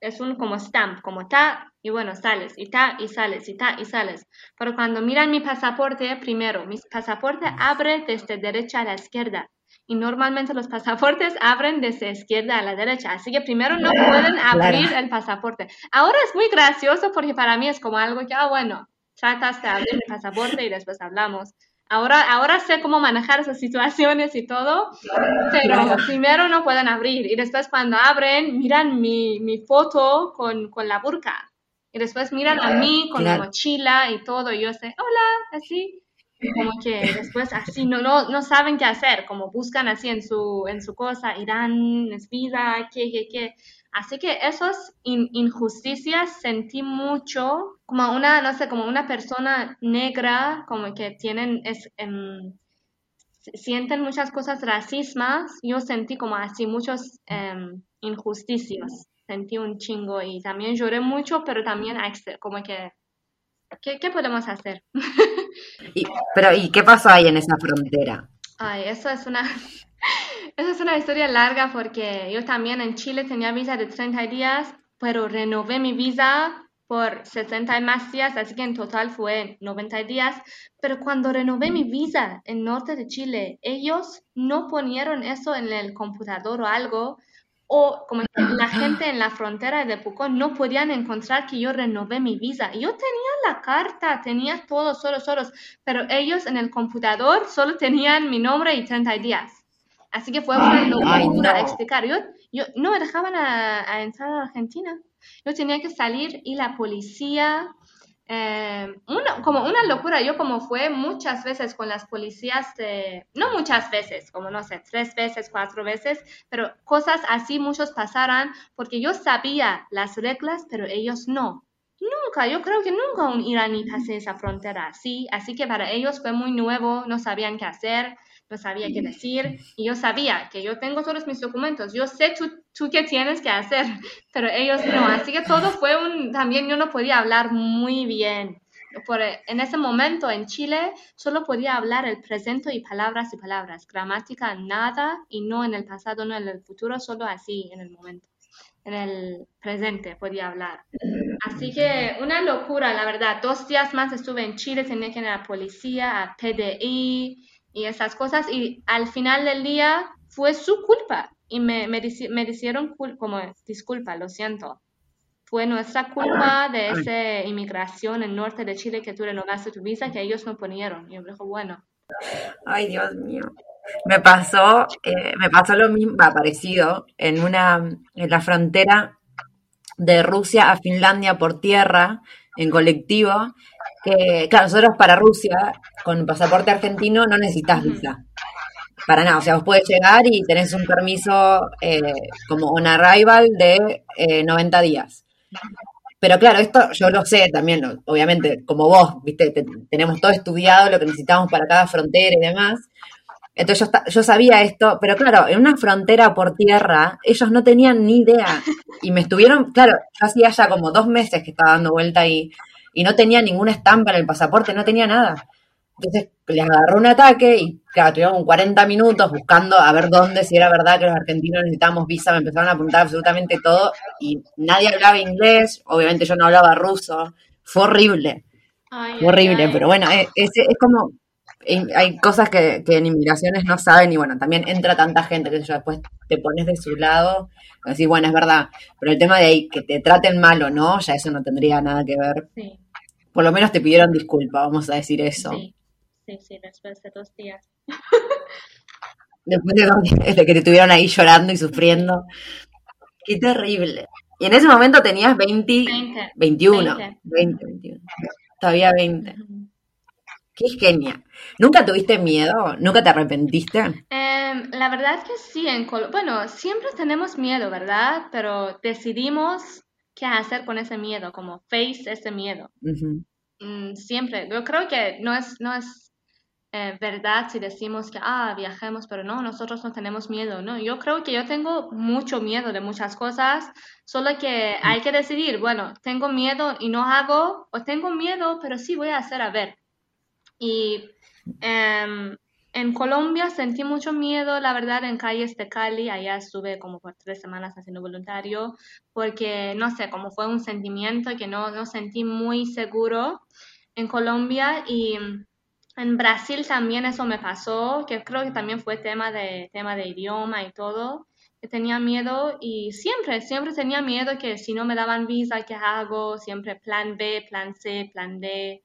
[0.00, 3.76] es un como stamp, como ta, y bueno, sales, y ta, y sales, y ta,
[3.80, 4.26] y sales.
[4.58, 9.48] Pero cuando miran mi pasaporte, primero, mi pasaporte abre desde derecha a la izquierda.
[9.87, 13.12] Y normalmente los pasaportes abren desde izquierda a la derecha.
[13.12, 15.68] Así que primero no pueden abrir el pasaporte.
[15.91, 19.68] Ahora es muy gracioso porque para mí es como algo que, ah, bueno, tratas de
[19.68, 21.51] abrir mi pasaporte y después hablamos.
[21.89, 24.91] Ahora, ahora sé cómo manejar esas situaciones y todo,
[25.51, 27.26] pero primero no pueden abrir.
[27.26, 31.53] Y después cuando abren, miran mi, mi foto con, con la burka.
[31.93, 34.51] Y después miran a mí con la mochila y todo.
[34.53, 36.01] Y yo sé, hola, así.
[36.55, 40.64] Como que después así no, no, no saben qué hacer, como buscan así en su,
[40.68, 43.55] en su cosa, Irán, es vida, qué, qué, qué.
[43.93, 50.64] Así que esas in- injusticias sentí mucho, como una, no sé, como una persona negra,
[50.68, 52.55] como que tienen, es, em,
[53.55, 60.40] sienten muchas cosas racismas, yo sentí como así muchos em, injusticias, sentí un chingo y
[60.43, 61.97] también lloré mucho, pero también
[62.40, 62.93] como que,
[63.82, 64.84] ¿qué, qué podemos hacer?
[65.95, 66.05] Y-
[66.35, 68.29] pero, ¿y qué pasó ahí en esa frontera?
[68.59, 69.43] Ay, eso es una,
[70.57, 74.75] eso es una historia larga porque yo también en Chile tenía visa de 30 días,
[74.99, 80.03] pero renové mi visa por 60 y más días, así que en total fue 90
[80.05, 80.37] días.
[80.81, 85.95] Pero cuando renové mi visa en norte de Chile, ellos no ponieron eso en el
[85.95, 87.16] computador o algo,
[87.75, 92.20] o como la gente en la frontera de Pucón no podían encontrar que yo renové
[92.20, 92.70] mi visa.
[92.73, 95.51] Yo tenía la carta, tenía todo, solo, solos,
[95.83, 99.64] pero ellos en el computador solo tenían mi nombre y 30 días.
[100.11, 101.61] Así que fue una locura no.
[101.61, 102.05] explicar.
[102.05, 102.16] Yo,
[102.53, 105.01] yo no me dejaban a, a entrar a Argentina.
[105.47, 107.75] Yo tenía que salir y la policía,
[108.27, 110.20] eh, una, como una locura.
[110.23, 114.83] Yo como fue muchas veces con las policías, de- no muchas veces, como no sé,
[114.91, 120.87] tres veces, cuatro veces, pero cosas así muchos pasaran porque yo sabía las reglas, pero
[120.87, 121.66] ellos no.
[122.01, 126.20] Nunca, yo creo que nunca un iraní pasé esa frontera así, así que para ellos
[126.20, 128.16] fue muy nuevo, no sabían qué hacer,
[128.53, 132.34] no sabía qué decir, y yo sabía que yo tengo todos mis documentos, yo sé
[132.38, 133.86] tú, tú qué tienes que hacer,
[134.32, 138.59] pero ellos no, así que todo fue un, también yo no podía hablar muy bien.
[139.07, 143.86] Por, en ese momento en Chile solo podía hablar el presente y palabras y palabras,
[143.86, 147.90] gramática nada, y no en el pasado, no en el futuro, solo así en el
[147.90, 148.28] momento
[148.84, 150.84] en el presente podía hablar.
[151.46, 153.40] Así que una locura, la verdad.
[153.42, 157.85] Dos días más estuve en Chile, tenía que ir a la policía, a PDI, y
[157.85, 158.47] esas cosas.
[158.51, 162.01] Y al final del día fue su culpa y me, me,
[162.31, 164.81] me hicieron como disculpa, lo siento.
[165.45, 170.11] Fue nuestra culpa de esa inmigración en norte de Chile que tú renovaste tu visa
[170.11, 171.12] que ellos no ponieron.
[171.12, 171.85] Y yo dije, bueno.
[172.64, 173.43] Ay, Dios mío.
[174.07, 179.18] Me pasó, eh, me pasó lo mismo, parecido, en una, en la frontera
[179.99, 182.23] de Rusia a Finlandia por tierra,
[182.57, 183.55] en colectivo,
[184.03, 185.72] que, claro, nosotros para Rusia,
[186.05, 188.24] con pasaporte argentino, no necesitas visa.
[189.07, 192.00] Para nada, o sea, vos podés llegar y tenés un permiso eh,
[192.48, 194.05] como un arrival de
[194.44, 195.24] 90 eh, días.
[196.20, 199.53] Pero claro, esto yo lo sé también, obviamente, como vos, viste,
[199.90, 202.78] tenemos todo estudiado lo que necesitamos para cada frontera y demás.
[203.55, 208.07] Entonces yo, yo sabía esto, pero claro, en una frontera por tierra, ellos no tenían
[208.07, 208.62] ni idea.
[209.03, 212.53] Y me estuvieron, claro, yo hacía ya como dos meses que estaba dando vuelta ahí
[212.53, 212.53] y
[212.95, 215.49] no tenía ninguna estampa en el pasaporte, no tenía nada.
[215.99, 220.57] Entonces les agarró un ataque y claro, tuvieron 40 minutos buscando a ver dónde, si
[220.57, 224.88] era verdad que los argentinos necesitábamos visa, me empezaron a apuntar absolutamente todo y nadie
[224.88, 228.45] hablaba inglés, obviamente yo no hablaba ruso, fue horrible,
[229.18, 231.12] fue horrible, pero bueno, es, es, como,
[231.95, 235.74] hay cosas que, en inmigraciones no saben y bueno, también entra tanta gente que yo
[235.74, 237.51] después te pones de su lado
[237.86, 238.68] y decís, bueno, es verdad,
[238.99, 241.80] pero el tema de ahí, que te traten mal o no, ya eso no tendría
[241.80, 242.78] nada que ver.
[243.33, 245.51] Por lo menos te pidieron disculpa, vamos a decir eso.
[245.51, 245.74] Sí.
[246.26, 247.68] Sí, sí, después de dos días.
[249.45, 252.24] después de dos días, de que te estuvieron ahí llorando y sufriendo.
[253.24, 254.07] Qué terrible.
[254.39, 255.85] Y en ese momento tenías 20,
[256.37, 256.97] 21.
[257.22, 257.64] 20.
[257.66, 258.01] 21.
[258.61, 259.35] Todavía 20.
[260.55, 261.22] Qué genia.
[261.59, 262.76] ¿Nunca tuviste miedo?
[262.78, 263.78] ¿Nunca te arrepentiste?
[264.11, 265.66] Em, la verdad es que sí.
[265.66, 268.26] En bueno, siempre tenemos miedo, ¿verdad?
[268.30, 272.70] Pero decidimos qué hacer con ese miedo, como face ese miedo.
[273.60, 274.48] Mm, siempre.
[274.50, 276.12] Yo creo que no es, no es
[276.72, 280.78] eh, verdad si decimos que, ah, viajemos, pero no, nosotros no tenemos miedo, ¿no?
[280.78, 283.70] Yo creo que yo tengo mucho miedo de muchas cosas,
[284.06, 288.78] solo que hay que decidir, bueno, tengo miedo y no hago, o tengo miedo, pero
[288.78, 289.76] sí voy a hacer a ver.
[290.58, 291.10] Y
[291.60, 292.36] em,
[292.73, 297.14] en Colombia sentí mucho miedo, la verdad, en calles de Cali, allá estuve como por
[297.14, 298.77] tres semanas haciendo voluntario,
[299.12, 303.41] porque, no sé, como fue un sentimiento que no, no sentí muy seguro
[303.95, 305.18] en Colombia y
[305.97, 310.09] en Brasil también eso me pasó, que creo que también fue tema de, tema de
[310.09, 311.27] idioma y todo,
[311.61, 315.75] que tenía miedo y siempre, siempre tenía miedo que si no me daban visa, ¿qué
[315.75, 316.39] hago?
[316.39, 318.83] Siempre plan B, plan C, plan D.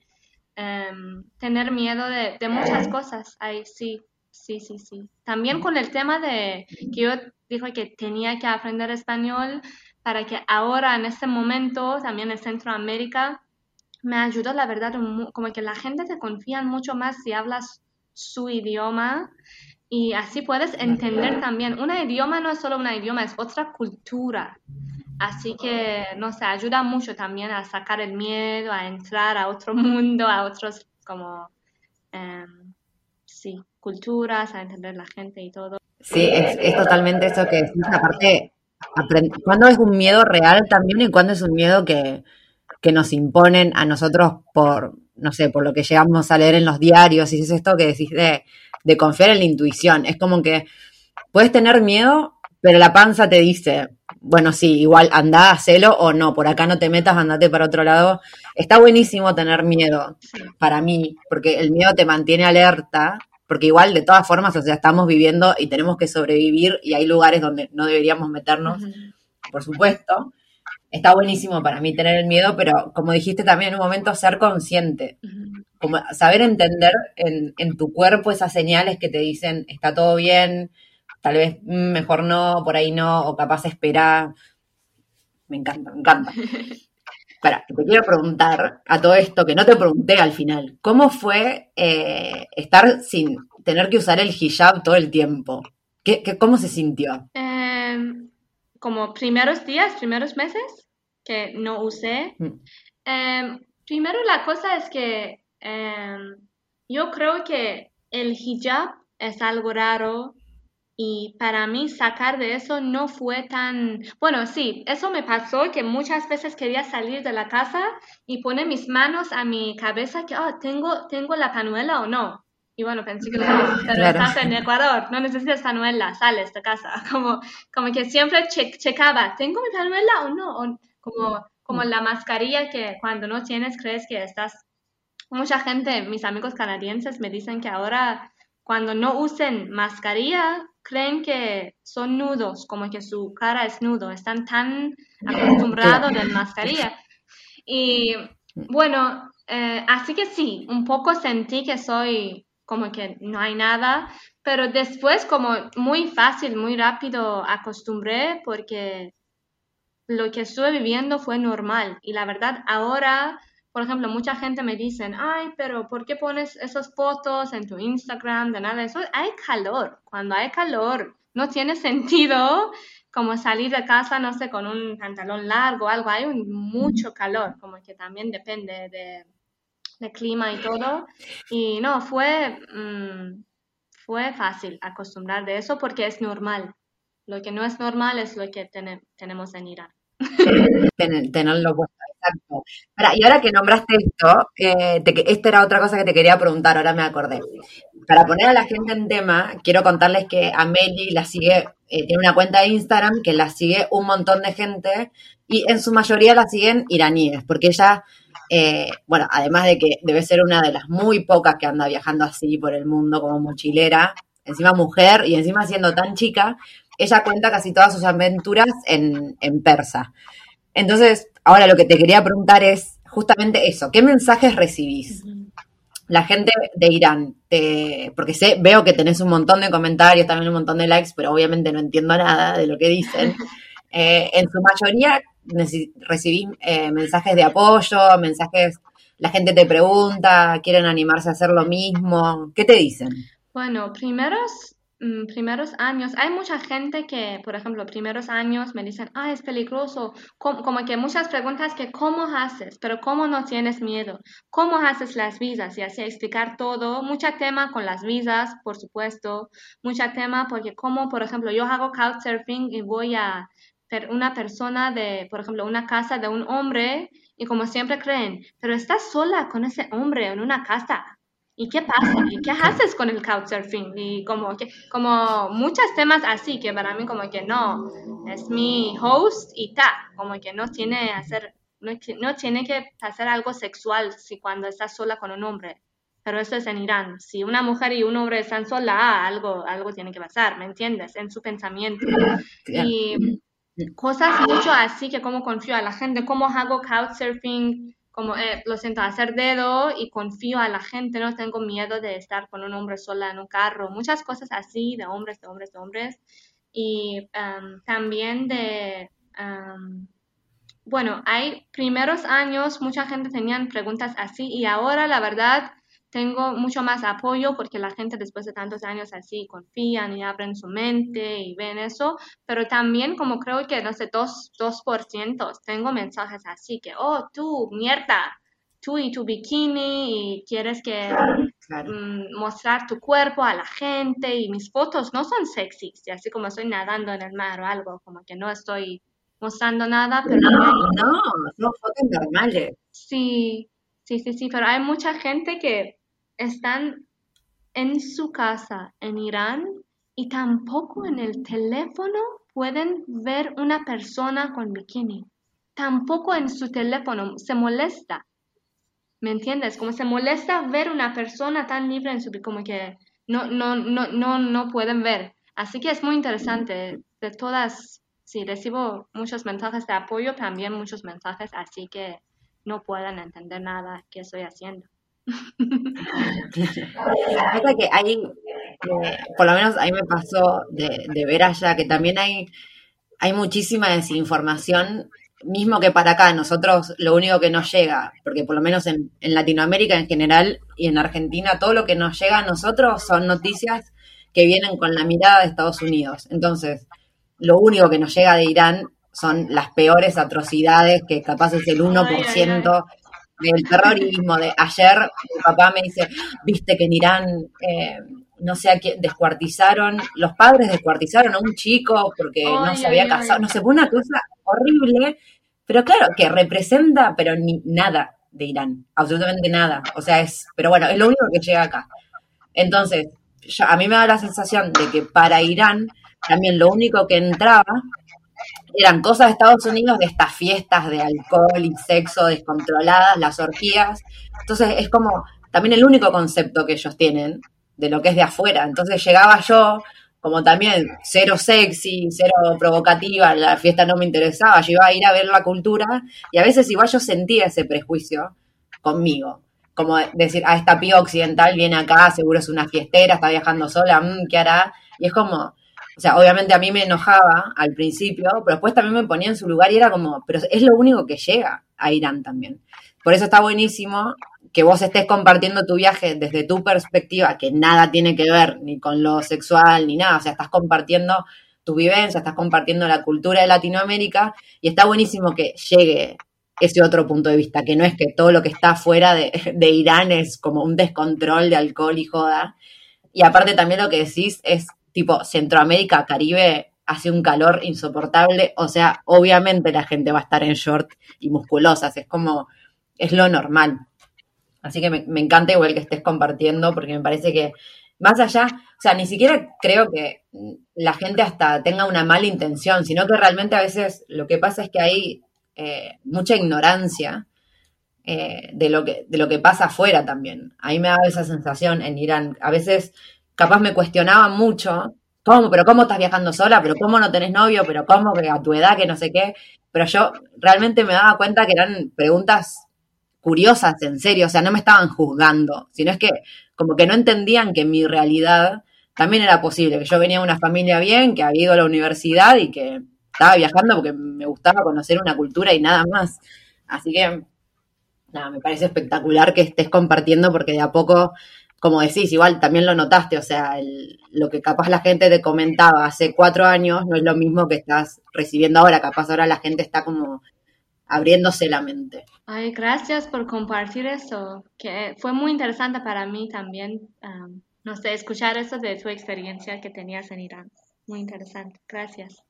[0.60, 3.38] Em, tener miedo de, de muchas cosas.
[3.40, 4.02] Ahí sí,
[4.32, 5.08] sí, sí, sí.
[5.24, 7.12] También con el tema de que yo
[7.48, 9.62] dijo que tenía que aprender español
[10.02, 13.44] para que ahora, en este momento, también en Centroamérica,
[14.02, 14.94] me ayudó, la verdad,
[15.32, 17.84] como que la gente te confía mucho más si hablas
[18.14, 19.30] su idioma
[19.90, 21.80] y así puedes entender también.
[21.80, 24.60] Un idioma no es solo un idioma, es otra cultura.
[25.20, 29.74] Así que, no sé, ayuda mucho también a sacar el miedo, a entrar a otro
[29.76, 31.50] mundo, a otros como,
[32.12, 32.74] em,
[33.26, 35.78] sí, culturas, a entender la gente y todo.
[36.00, 37.84] Sí, es, totalmente eso que decís.
[37.92, 38.54] Aparte,
[39.44, 42.24] cuando es un miedo real también y cuando es un miedo que,
[42.82, 46.66] que nos imponen a nosotros por, no sé, por lo que llegamos a leer en
[46.66, 48.44] los diarios, y es esto que decís de,
[48.84, 50.06] de confiar en la intuición.
[50.06, 50.66] Es como que
[51.32, 56.34] puedes tener miedo, pero la panza te dice, bueno, sí, igual anda, hacelo o no,
[56.34, 58.22] por acá no te metas, andate para otro lado.
[58.56, 60.18] Está buenísimo tener miedo
[60.58, 64.76] para mí, porque el miedo te mantiene alerta, porque igual de todas formas, o sea,
[64.76, 68.82] estamos viviendo y tenemos que sobrevivir y hay lugares donde no deberíamos meternos,
[69.52, 70.34] por supuesto,
[70.92, 74.38] está buenísimo para mí tener el miedo, pero como dijiste también en un momento, ser
[74.38, 75.18] consciente,
[75.80, 80.72] como saber entender en, en, tu cuerpo esas señales que te dicen está todo bien,
[81.28, 84.34] tal vez mm, mejor no, por ahí no, o capaz esperar.
[85.50, 86.32] Me encanta, me encanta.
[87.42, 91.72] Para, te quiero preguntar a todo esto, que no te pregunté al final, ¿cómo fue
[91.76, 95.62] eh, estar sin tener que usar el hijab todo el tiempo?
[96.02, 97.30] ¿Qué, qué cómo se sintió?
[97.34, 98.32] Em,
[98.80, 100.88] como primeros días, primeros meses
[101.24, 102.36] que no usé.
[102.40, 102.60] Mm.
[103.06, 106.38] Em, primero la cosa es que em,
[106.90, 110.37] yo creo que el hijab es algo raro
[111.00, 114.02] y para mí sacar de eso no fue tan...
[114.20, 117.84] Bueno, sí, eso me pasó que muchas veces quería salir de la casa
[118.26, 122.44] y poner mis manos a mi cabeza que, oh, ¿tengo, ¿tengo la panuela o no?
[122.76, 123.38] Y bueno, pensé que
[124.10, 126.92] estás en Ecuador, no necesitas panuela, sales de casa.
[127.12, 127.42] Como,
[127.72, 130.80] como que siempre checaba, ¿tengo mi panuela o no?
[131.00, 134.66] como, como la mascarilla que cuando no tienes crees que estás...
[135.30, 138.32] Mucha gente, mis amigos canadienses me dicen que ahora
[138.68, 144.46] cuando no usen mascarilla, creen que son nudos, como que su cara es nudo, están
[144.46, 146.98] tan acostumbrados a la mascarilla.
[147.66, 148.16] Y
[148.56, 154.10] bueno, eh, así que sí, un poco sentí que soy como que no hay nada,
[154.44, 159.14] pero después como muy fácil, muy rápido acostumbré porque
[160.08, 161.98] lo que estuve viviendo fue normal.
[162.02, 163.40] Y la verdad ahora,
[163.78, 167.78] por ejemplo, mucha gente me dice, ay, pero ¿por qué pones esas fotos en tu
[167.78, 169.00] Instagram de nada eso?
[169.14, 171.76] Hay calor, cuando hay calor no tiene
[172.26, 172.72] sentido
[173.12, 177.60] como salir de casa, no sé, con un pantalón largo o algo, hay mucho calor,
[177.60, 181.06] como que también depende de, clima y todo.
[181.52, 183.44] Y no, fue, mm,
[184.08, 186.74] fue fácil acostumbrar de eso porque es normal.
[187.28, 188.68] Lo que no es normal es lo que
[189.16, 189.92] tenemos en Irán.
[191.32, 191.76] tenerlo
[192.28, 192.64] exacto.
[193.16, 196.94] y ahora que nombraste esto, eh, esta era otra cosa que te quería preguntar, ahora
[196.94, 197.40] me acordé.
[198.08, 202.20] Para poner a la gente en tema, quiero contarles que Amelie la sigue, eh, tiene
[202.20, 205.12] una cuenta de Instagram que la sigue un montón de gente
[205.48, 208.04] y en su mayoría la siguen iraníes, porque ella,
[208.50, 212.26] eh, bueno, además de que debe ser una de las muy pocas que anda viajando
[212.26, 214.14] así por el mundo como mochilera,
[214.46, 216.58] encima mujer y encima siendo tan chica,
[216.98, 220.14] ella cuenta casi todas sus aventuras en, persa.
[220.74, 225.24] Entonces, ahora lo que te quería preguntar es justamente eso, ¿qué mensajes recibís?
[226.10, 227.36] La gente de Irán,
[228.16, 231.32] porque sé, veo que tenés un montón de comentarios, también un montón de likes, pero
[231.32, 233.36] obviamente no entiendo nada de lo que dicen.
[233.90, 235.22] Eh, en su mayoría
[236.02, 238.80] recibís eh, mensajes de apoyo, mensajes,
[239.18, 243.08] la gente te pregunta, quieren animarse a hacer lo mismo, ¿qué te dicen?
[243.54, 244.77] Bueno, primeros Mm,
[245.28, 250.14] primeros años, hay mucha gente que, por ejemplo, primeros años me dicen, ah, es peligroso,
[250.38, 254.20] como, que muchas preguntas que cómo haces, pero cómo no tienes miedo,
[254.50, 259.50] cómo haces las visas y así explicar todo, mucha tema con las visas, por supuesto,
[259.84, 263.48] mucha tema porque como, por ejemplo, yo hago couchsurfing y voy a
[264.10, 268.74] una persona de, por ejemplo, una casa de un hombre y como siempre creen, pero
[268.74, 271.17] estás sola con ese hombre en una casa,
[271.60, 272.24] ¿Y qué pasa?
[272.30, 273.92] ¿Y qué haces con el couchsurfing?
[273.96, 277.92] Y como que, como muchos temas así que para mí como que no,
[278.32, 283.28] es mi host y ta, como que no tiene hacer, no, no tiene que hacer
[283.28, 285.82] algo sexual si cuando estás sola con un hombre.
[286.22, 287.20] Pero eso es en Irán.
[287.20, 291.16] Si una mujer y un hombre están sola, algo, algo tiene que pasar, ¿me entiendes?
[291.16, 292.06] En su pensamiento.
[292.68, 293.42] Y
[293.96, 298.78] cosas mucho así que como confío a la gente, cómo hago couchsurfing, como eh, lo
[298.78, 302.74] siento, hacer dedo y confío a la gente, no tengo miedo de estar con un
[302.74, 306.20] hombre sola en un carro, muchas cosas así de hombres, de hombres, de hombres.
[306.74, 310.08] Y em, también de, em,
[310.84, 315.74] bueno, hay primeros años, mucha gente tenían preguntas así y ahora la verdad
[316.10, 320.56] tengo mucho más apoyo porque la gente después de tantos años así confían y abren
[320.56, 325.92] su mente y ven eso, pero también como creo que, no sé, 2%, 2% tengo
[325.92, 328.40] mensajes así que, oh, tú, mierda,
[328.80, 331.14] tú y tu bikini y quieres que
[331.70, 336.30] mm, mostrar tu cuerpo a la gente y mis fotos no son sexys, y así
[336.30, 339.02] como estoy nadando en el mar o algo, como que no estoy
[339.40, 340.40] mostrando nada, pero...
[340.40, 341.22] No, no,
[341.58, 342.76] no fotos normales.
[342.92, 343.70] Sí,
[344.04, 345.97] sí, sí, sí, pero hay mucha gente que
[346.38, 347.08] están
[347.74, 349.66] en su casa en Irán
[350.16, 352.20] y tampoco en el teléfono
[352.54, 355.26] pueden ver una persona con bikini.
[355.76, 358.26] Tampoco en su teléfono se molesta.
[359.22, 359.78] ¿Me entiendes?
[359.78, 364.08] Como se molesta ver una persona tan libre en su como que no, no, no,
[364.08, 365.34] no, no pueden ver.
[365.56, 367.00] Así que es muy interesante.
[367.22, 372.20] De todas, sí, recibo muchos mensajes de apoyo, también muchos mensajes, así que
[372.66, 374.88] no pueden entender nada que estoy haciendo
[377.78, 382.18] que hay, eh, por lo menos a mí me pasó de, ver allá que también
[382.18, 382.48] hay,
[383.20, 385.10] hay muchísima desinformación,
[385.44, 389.12] mismo que para acá, nosotros lo único que nos llega, porque por lo menos en,
[389.20, 393.28] en Latinoamérica en general y en Argentina, todo lo que nos llega a nosotros son
[393.28, 393.92] noticias
[394.34, 396.28] que vienen con la mirada de Estados Unidos.
[396.32, 396.88] Entonces,
[397.40, 401.82] lo único que nos llega de Irán son las peores atrocidades, que capaz es el
[401.82, 402.86] 1%
[403.40, 405.00] del terrorismo, de ayer
[405.36, 406.08] mi papá me dice,
[406.44, 407.26] viste que en Irán,
[407.62, 408.00] eh,
[408.40, 413.08] no sé a quién, descuartizaron, los padres descuartizaron a un chico porque no se había
[413.08, 415.18] casado, no sé, fue una cosa horrible,
[415.66, 420.70] pero claro, que representa, pero ni nada de Irán, absolutamente nada, o sea, es, pero
[420.70, 421.88] bueno, es lo único que llega acá.
[422.54, 423.08] Entonces,
[423.68, 425.88] a mí me da la sensación de que para Irán
[426.28, 427.84] también lo único que entraba
[428.76, 434.02] eran cosas de Estados Unidos de estas fiestas de alcohol y sexo descontroladas, las orgías.
[434.42, 437.42] Entonces es como también el único concepto que ellos tienen
[437.76, 438.64] de lo que es de afuera.
[438.64, 439.82] Entonces llegaba yo
[440.20, 445.06] como también cero sexy, cero provocativa, la fiesta no me interesaba, yo iba a ir
[445.06, 448.36] a ver la cultura y a veces igual yo sentía ese prejuicio
[448.82, 449.44] conmigo,
[449.74, 454.02] como decir, ah, esta piba occidental viene acá, seguro es una fiestera, está viajando sola,
[454.02, 454.74] mmm, ¿qué hará?
[455.00, 455.54] Y es como,
[455.98, 459.36] o sea, obviamente a mí me enojaba al principio, pero después también me ponía en
[459.36, 462.62] su lugar y era como, pero es lo único que llega a Irán también.
[463.04, 464.14] Por eso está buenísimo
[464.54, 468.80] que vos estés compartiendo tu viaje desde tu perspectiva, que nada tiene que ver ni
[468.80, 471.26] con lo sexual ni nada, o sea, estás compartiendo
[471.64, 476.16] tu vivencia, estás compartiendo la cultura de Latinoamérica y está buenísimo que llegue
[476.60, 479.32] ese otro punto de vista, que no es que todo lo que está fuera de,
[479.56, 482.56] de Irán es como un descontrol de alcohol y joda.
[483.14, 484.68] Y aparte también lo que decís es
[484.98, 490.42] tipo Centroamérica, Caribe, hace un calor insoportable, o sea, obviamente la gente va a estar
[490.42, 492.48] en short y musculosas, es como,
[492.98, 493.82] es lo normal.
[494.64, 497.52] Así que me, encanta igual que estés compartiendo, porque me parece que
[498.00, 500.24] más allá, o sea, ni siquiera creo que
[500.74, 504.64] la gente hasta tenga una mala intención, sino que realmente a veces lo que pasa
[504.64, 505.22] es que hay
[505.56, 507.28] eh, mucha ignorancia
[508.04, 510.56] eh, de, lo que, de lo que pasa afuera también.
[510.58, 512.36] A mí me da esa sensación en Irán.
[512.42, 512.94] A veces
[513.38, 515.50] capaz me cuestionaba mucho, ¿cómo?
[515.50, 516.62] ¿Pero cómo estás viajando sola?
[516.62, 517.64] ¿Pero cómo no tenés novio?
[517.66, 518.12] ¿Pero cómo?
[518.14, 519.36] Que a tu edad, que no sé qué.
[519.72, 522.68] Pero yo realmente me daba cuenta que eran preguntas
[523.22, 526.10] curiosas, en serio, o sea, no me estaban juzgando, sino es que
[526.56, 528.64] como que no entendían que mi realidad
[528.96, 531.66] también era posible, que yo venía de una familia bien, que había ido a la
[531.66, 532.82] universidad y que
[533.12, 536.20] estaba viajando porque me gustaba conocer una cultura y nada más.
[536.68, 537.24] Así que,
[538.14, 541.14] nada, me parece espectacular que estés compartiendo porque de a poco,
[541.60, 543.58] como decís, igual también lo notaste, o sea,
[544.12, 547.56] lo que capaz la gente te comentaba hace cuatro años no es lo mismo que
[547.56, 550.22] estás recibiendo ahora, capaz ahora la gente está como
[550.88, 552.06] abriéndose la mente.
[552.26, 556.88] Ay, gracias por compartir eso, que fue muy interesante para mí también,
[557.64, 560.52] no sé, escuchar eso de tu experiencia que tenías en Irán.
[560.88, 562.24] Muy interesante, gracias.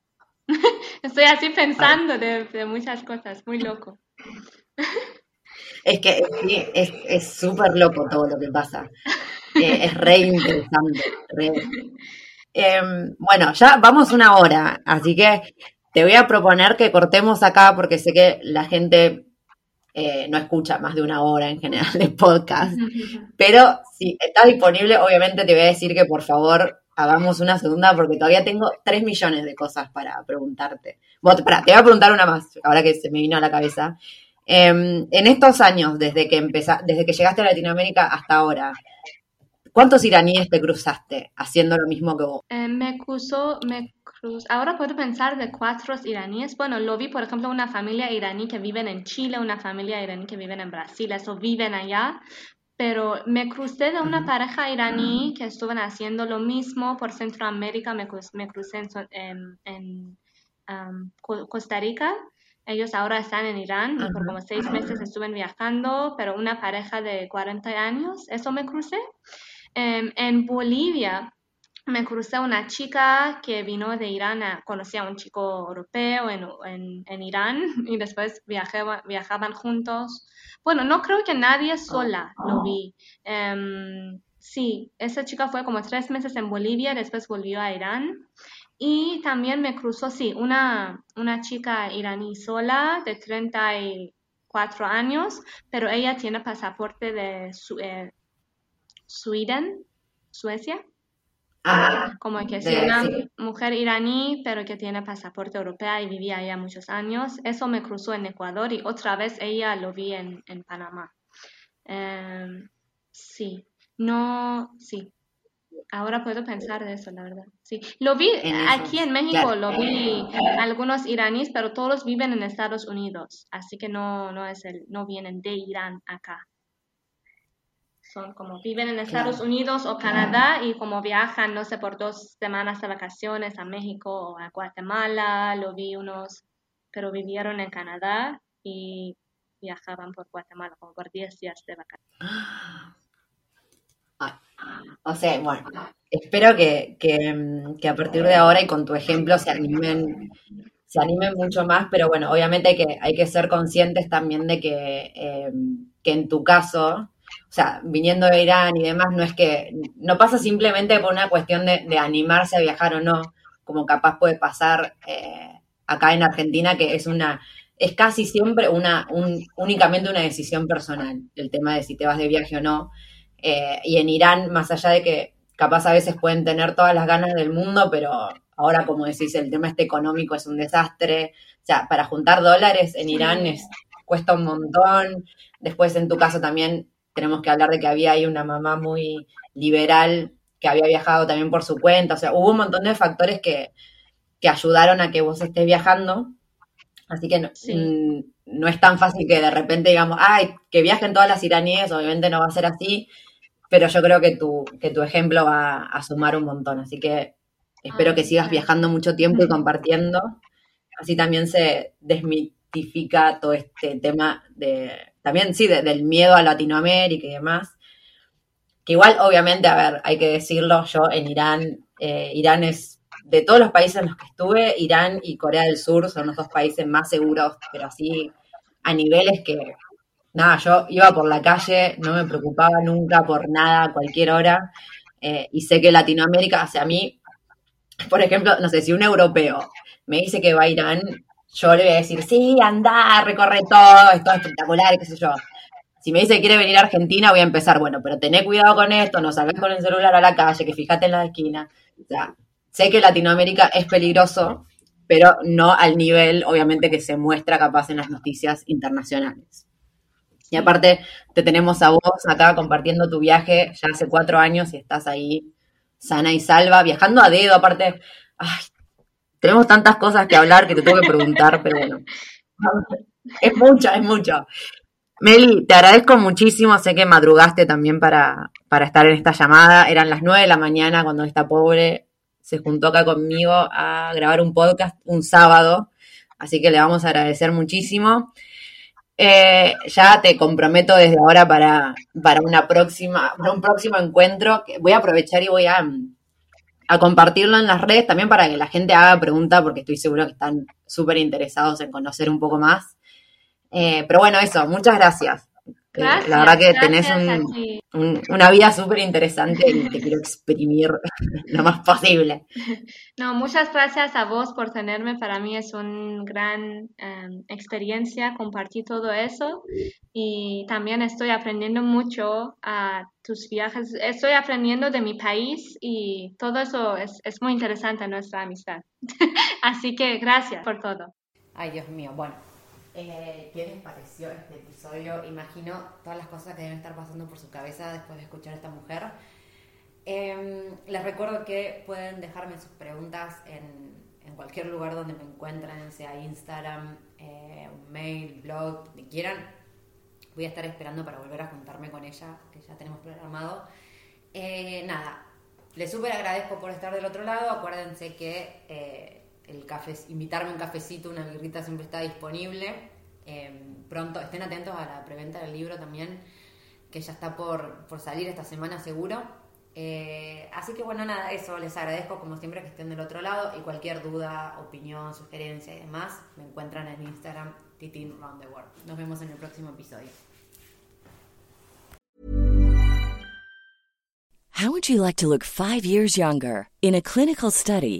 [1.04, 4.00] Estoy así pensando de, muchas cosas, muy loco.
[5.88, 6.22] Es que
[7.08, 8.90] es súper loco todo lo que pasa.
[9.56, 11.02] Eh, es re interesante.
[12.54, 15.42] Em, bueno, ya vamos una hora, así que
[15.92, 19.26] te voy a proponer que cortemos acá porque sé que la gente
[19.96, 22.78] eh, no escucha más de una hora en general de podcast.
[23.36, 27.96] Pero si está disponible, obviamente te voy a decir que por favor hagamos una segunda
[27.96, 31.00] porque todavía tengo tres millones de cosas para preguntarte.
[31.66, 33.98] Te voy a preguntar una más, ahora que se me vino a la cabeza.
[34.50, 38.74] Em, en estos años, desde que desde que llegaste a Latinoamérica hasta ahora,
[39.74, 42.42] ¿cuántos iraníes te cruzaste haciendo lo mismo que vos?
[42.50, 43.94] Eh, me cruzó, me
[44.50, 46.58] Ahora puedo pensar de cuatro iraníes.
[46.58, 50.26] Bueno, lo vi, por ejemplo, una familia iraní que viven en Chile, una familia iraní
[50.26, 52.20] que viven en Brasil, eso viven allá.
[52.76, 58.08] Pero me crucé de una pareja iraní que estuvieron haciendo lo mismo por Centroamérica, me,
[58.34, 60.18] me crucé en, en,
[60.70, 62.14] um, Costa Rica.
[62.68, 67.02] Ellos ahora están en Irán y por como seis meses estuvieron viajando, pero una pareja
[67.02, 68.98] de 40 años, eso me crucé.
[69.74, 71.34] Em, en Bolivia
[71.86, 77.22] me crucé una chica que vino de Irán, conocía a un chico europeo en, en,
[77.24, 80.28] Irán y después viajaban juntos.
[80.62, 82.94] Bueno, no creo que nadie sola lo vi.
[83.24, 88.28] Em, sí, esa chica fue como tres meses en Bolivia, después volvió a Irán.
[88.80, 95.42] Y también me cruzó, sí, una, una chica iraní sola de 34 años,
[95.72, 97.52] pero ella tiene pasaporte de
[97.82, 98.12] eh,
[99.08, 99.84] Sweden,
[100.30, 100.86] Suecia.
[102.20, 103.04] Como que es una
[103.38, 107.40] mujer iraní, pero que tiene pasaporte europeo y vivía allá muchos años.
[107.44, 111.12] Eso me cruzó en Ecuador y otra vez ella lo vi en, en Panamá.
[111.84, 112.70] Em,
[113.12, 113.66] sí,
[113.98, 115.12] no, sí.
[115.92, 117.46] Ahora puedo pensar de eso, la verdad.
[117.62, 118.30] Sí, lo vi
[118.70, 120.22] aquí en México, lo vi
[120.60, 125.06] algunos iraníes, pero todos viven en Estados Unidos, así que no, no es el, no
[125.06, 126.46] vienen de Irán acá.
[128.02, 132.36] Son como viven en Estados Unidos o Canadá y como viajan, no sé, por dos
[132.40, 136.44] semanas de vacaciones a México o a Guatemala, lo vi unos,
[136.92, 139.16] pero vivieron en Canadá y
[139.62, 142.20] viajaban por Guatemala como por 10 días de vacaciones.
[145.04, 145.70] o sea, bueno,
[146.10, 150.32] espero que, que, a partir de ahora y con tu ejemplo se animen
[150.88, 154.62] se animen mucho más, pero bueno, obviamente hay que, hay que ser conscientes también de
[154.62, 155.52] que, eh,
[156.02, 160.18] que en tu caso, o sea, viniendo de Irán y demás, no es que, no
[160.18, 163.22] pasa simplemente por una cuestión de, animarse a viajar o no,
[163.66, 167.42] como capaz puede pasar eh, acá en Argentina, que es una,
[167.78, 172.18] es casi siempre una, un, únicamente una decisión personal, el tema de si te vas
[172.18, 172.92] de viaje o no.
[173.42, 177.08] Eh, y en Irán, más allá de que capaz a veces pueden tener todas las
[177.08, 178.12] ganas del mundo, pero
[178.56, 181.34] ahora, como decís, el tema este económico es un desastre.
[181.62, 183.68] O sea, para juntar dólares en Irán es,
[184.06, 185.26] cuesta un montón.
[185.60, 189.28] Después, en tu caso, también tenemos que hablar de que había ahí una mamá muy
[189.54, 192.16] liberal que había viajado también por su cuenta.
[192.16, 193.72] O sea, hubo un montón de factores que,
[194.40, 196.32] que ayudaron a que vos estés viajando.
[197.10, 198.20] Así que no, mm,
[198.60, 202.30] no, es tan fácil que de repente digamos, ay, que viajen todas las iraníes, obviamente
[202.30, 203.08] no va a ser así,
[203.70, 206.80] pero yo creo que tu, que tu ejemplo va a sumar un montón.
[206.80, 207.36] Así que
[207.84, 210.20] espero que sigas viajando mucho tiempo y compartiendo.
[211.00, 214.92] Así también se desmitifica todo este tema de,
[215.22, 217.78] también sí, del miedo a Latinoamérica y demás.
[218.86, 223.42] Que igual, obviamente, a ver, hay que decirlo, yo en Irán, eh, Irán es, de
[223.42, 226.48] todos los países en los que estuve, Irán y Corea del Sur son los dos
[226.48, 228.32] países más seguros, pero así
[228.84, 229.58] a niveles que,
[230.38, 234.72] nada, yo iba por la calle, no me preocupaba nunca por nada, a cualquier hora,
[235.20, 237.20] eh, y sé que Latinoamérica, o sea, mí,
[238.10, 239.72] por ejemplo, no sé, si un europeo
[240.06, 241.02] me dice que va a Irán,
[241.54, 245.34] yo le voy a decir, sí, anda, recorre todo, es todo espectacular, qué sé yo
[246.08, 248.76] si me dice que quiere venir a Argentina, voy a empezar, bueno, pero tené cuidado
[248.76, 251.68] con esto, no salgas con el celular a la calle, que fíjate en la esquina.
[252.00, 252.34] O sea,
[252.72, 254.66] sé que Latinoamérica es peligroso,
[255.06, 259.67] pero no al nivel, obviamente, que se muestra capaz en las noticias internacionales.
[260.50, 264.78] Y aparte, te tenemos a vos acá compartiendo tu viaje ya hace cuatro años y
[264.78, 265.54] estás ahí
[265.98, 268.00] sana y salva, viajando a dedo, aparte,
[268.38, 268.60] ay,
[269.40, 272.00] tenemos tantas cosas que hablar que te tengo que preguntar, pero bueno,
[273.42, 274.48] es mucho, es mucho.
[275.20, 276.78] Meli, te agradezco muchísimo.
[276.78, 279.90] Sé que madrugaste también para, para estar en esta llamada.
[279.90, 282.08] Eran las nueve de la mañana cuando esta pobre
[282.42, 285.90] se juntó acá conmigo a grabar un podcast un sábado.
[286.38, 288.34] Así que le vamos a agradecer muchísimo.
[289.20, 294.64] Eh, ya te comprometo desde ahora para, para una próxima, para un próximo encuentro.
[294.80, 295.84] Voy a aprovechar y voy a,
[296.88, 300.26] a compartirlo en las redes también para que la gente haga preguntas, porque estoy seguro
[300.26, 302.96] que están súper interesados en conocer un poco más.
[303.72, 305.47] Eh, pero bueno, eso, muchas gracias.
[305.98, 307.08] Eh, la verdad que tenés
[308.30, 310.92] una vida súper interesante y te quiero exprimir
[311.48, 312.46] lo más posible.
[313.20, 315.18] No, muchas gracias a vos por tenerme.
[315.18, 319.64] Para mí es una gran em, experiencia compartir todo eso
[320.14, 323.92] y también estoy aprendiendo mucho a tus viajes.
[324.00, 328.82] Estoy aprendiendo de mi país y todo eso es, es muy interesante nuestra amistad.
[329.64, 331.16] Así que gracias por todo.
[331.56, 332.12] Ay, Dios mío.
[332.16, 332.36] Bueno,
[332.98, 335.24] eh, ¿Qué les pareció este episodio?
[335.26, 338.56] Imagino todas las cosas que deben estar pasando por su cabeza después de escuchar a
[338.56, 339.04] esta mujer.
[340.06, 343.96] Em, les recuerdo que pueden dejarme sus preguntas en,
[344.36, 349.38] cualquier lugar donde me encuentren, sea Instagram, eh, mail, blog, donde quieran.
[350.36, 353.68] Voy a estar esperando para volver a juntarme con ella, que ya tenemos programado.
[354.34, 355.26] Eh, nada,
[355.76, 357.50] les súper agradezco por estar del otro lado.
[357.50, 359.17] Acuérdense que
[359.48, 362.92] el café, invitarme un cafecito, una birrita siempre está disponible.
[363.26, 366.22] Em, pronto, estén atentos a la preventa del libro también,
[366.92, 369.24] que ya está por, salir esta semana seguro.
[369.76, 373.58] Eh, así que bueno, nada, eso, les agradezco como siempre que estén del otro lado
[373.58, 378.70] y cualquier duda, opinión, sugerencia y demás, me encuentran en Instagram, Titin Round the World.
[378.86, 380.10] Nos vemos en el próximo episodio.
[384.60, 386.70] How would you like to look five years younger?
[386.82, 388.00] In a clinical study,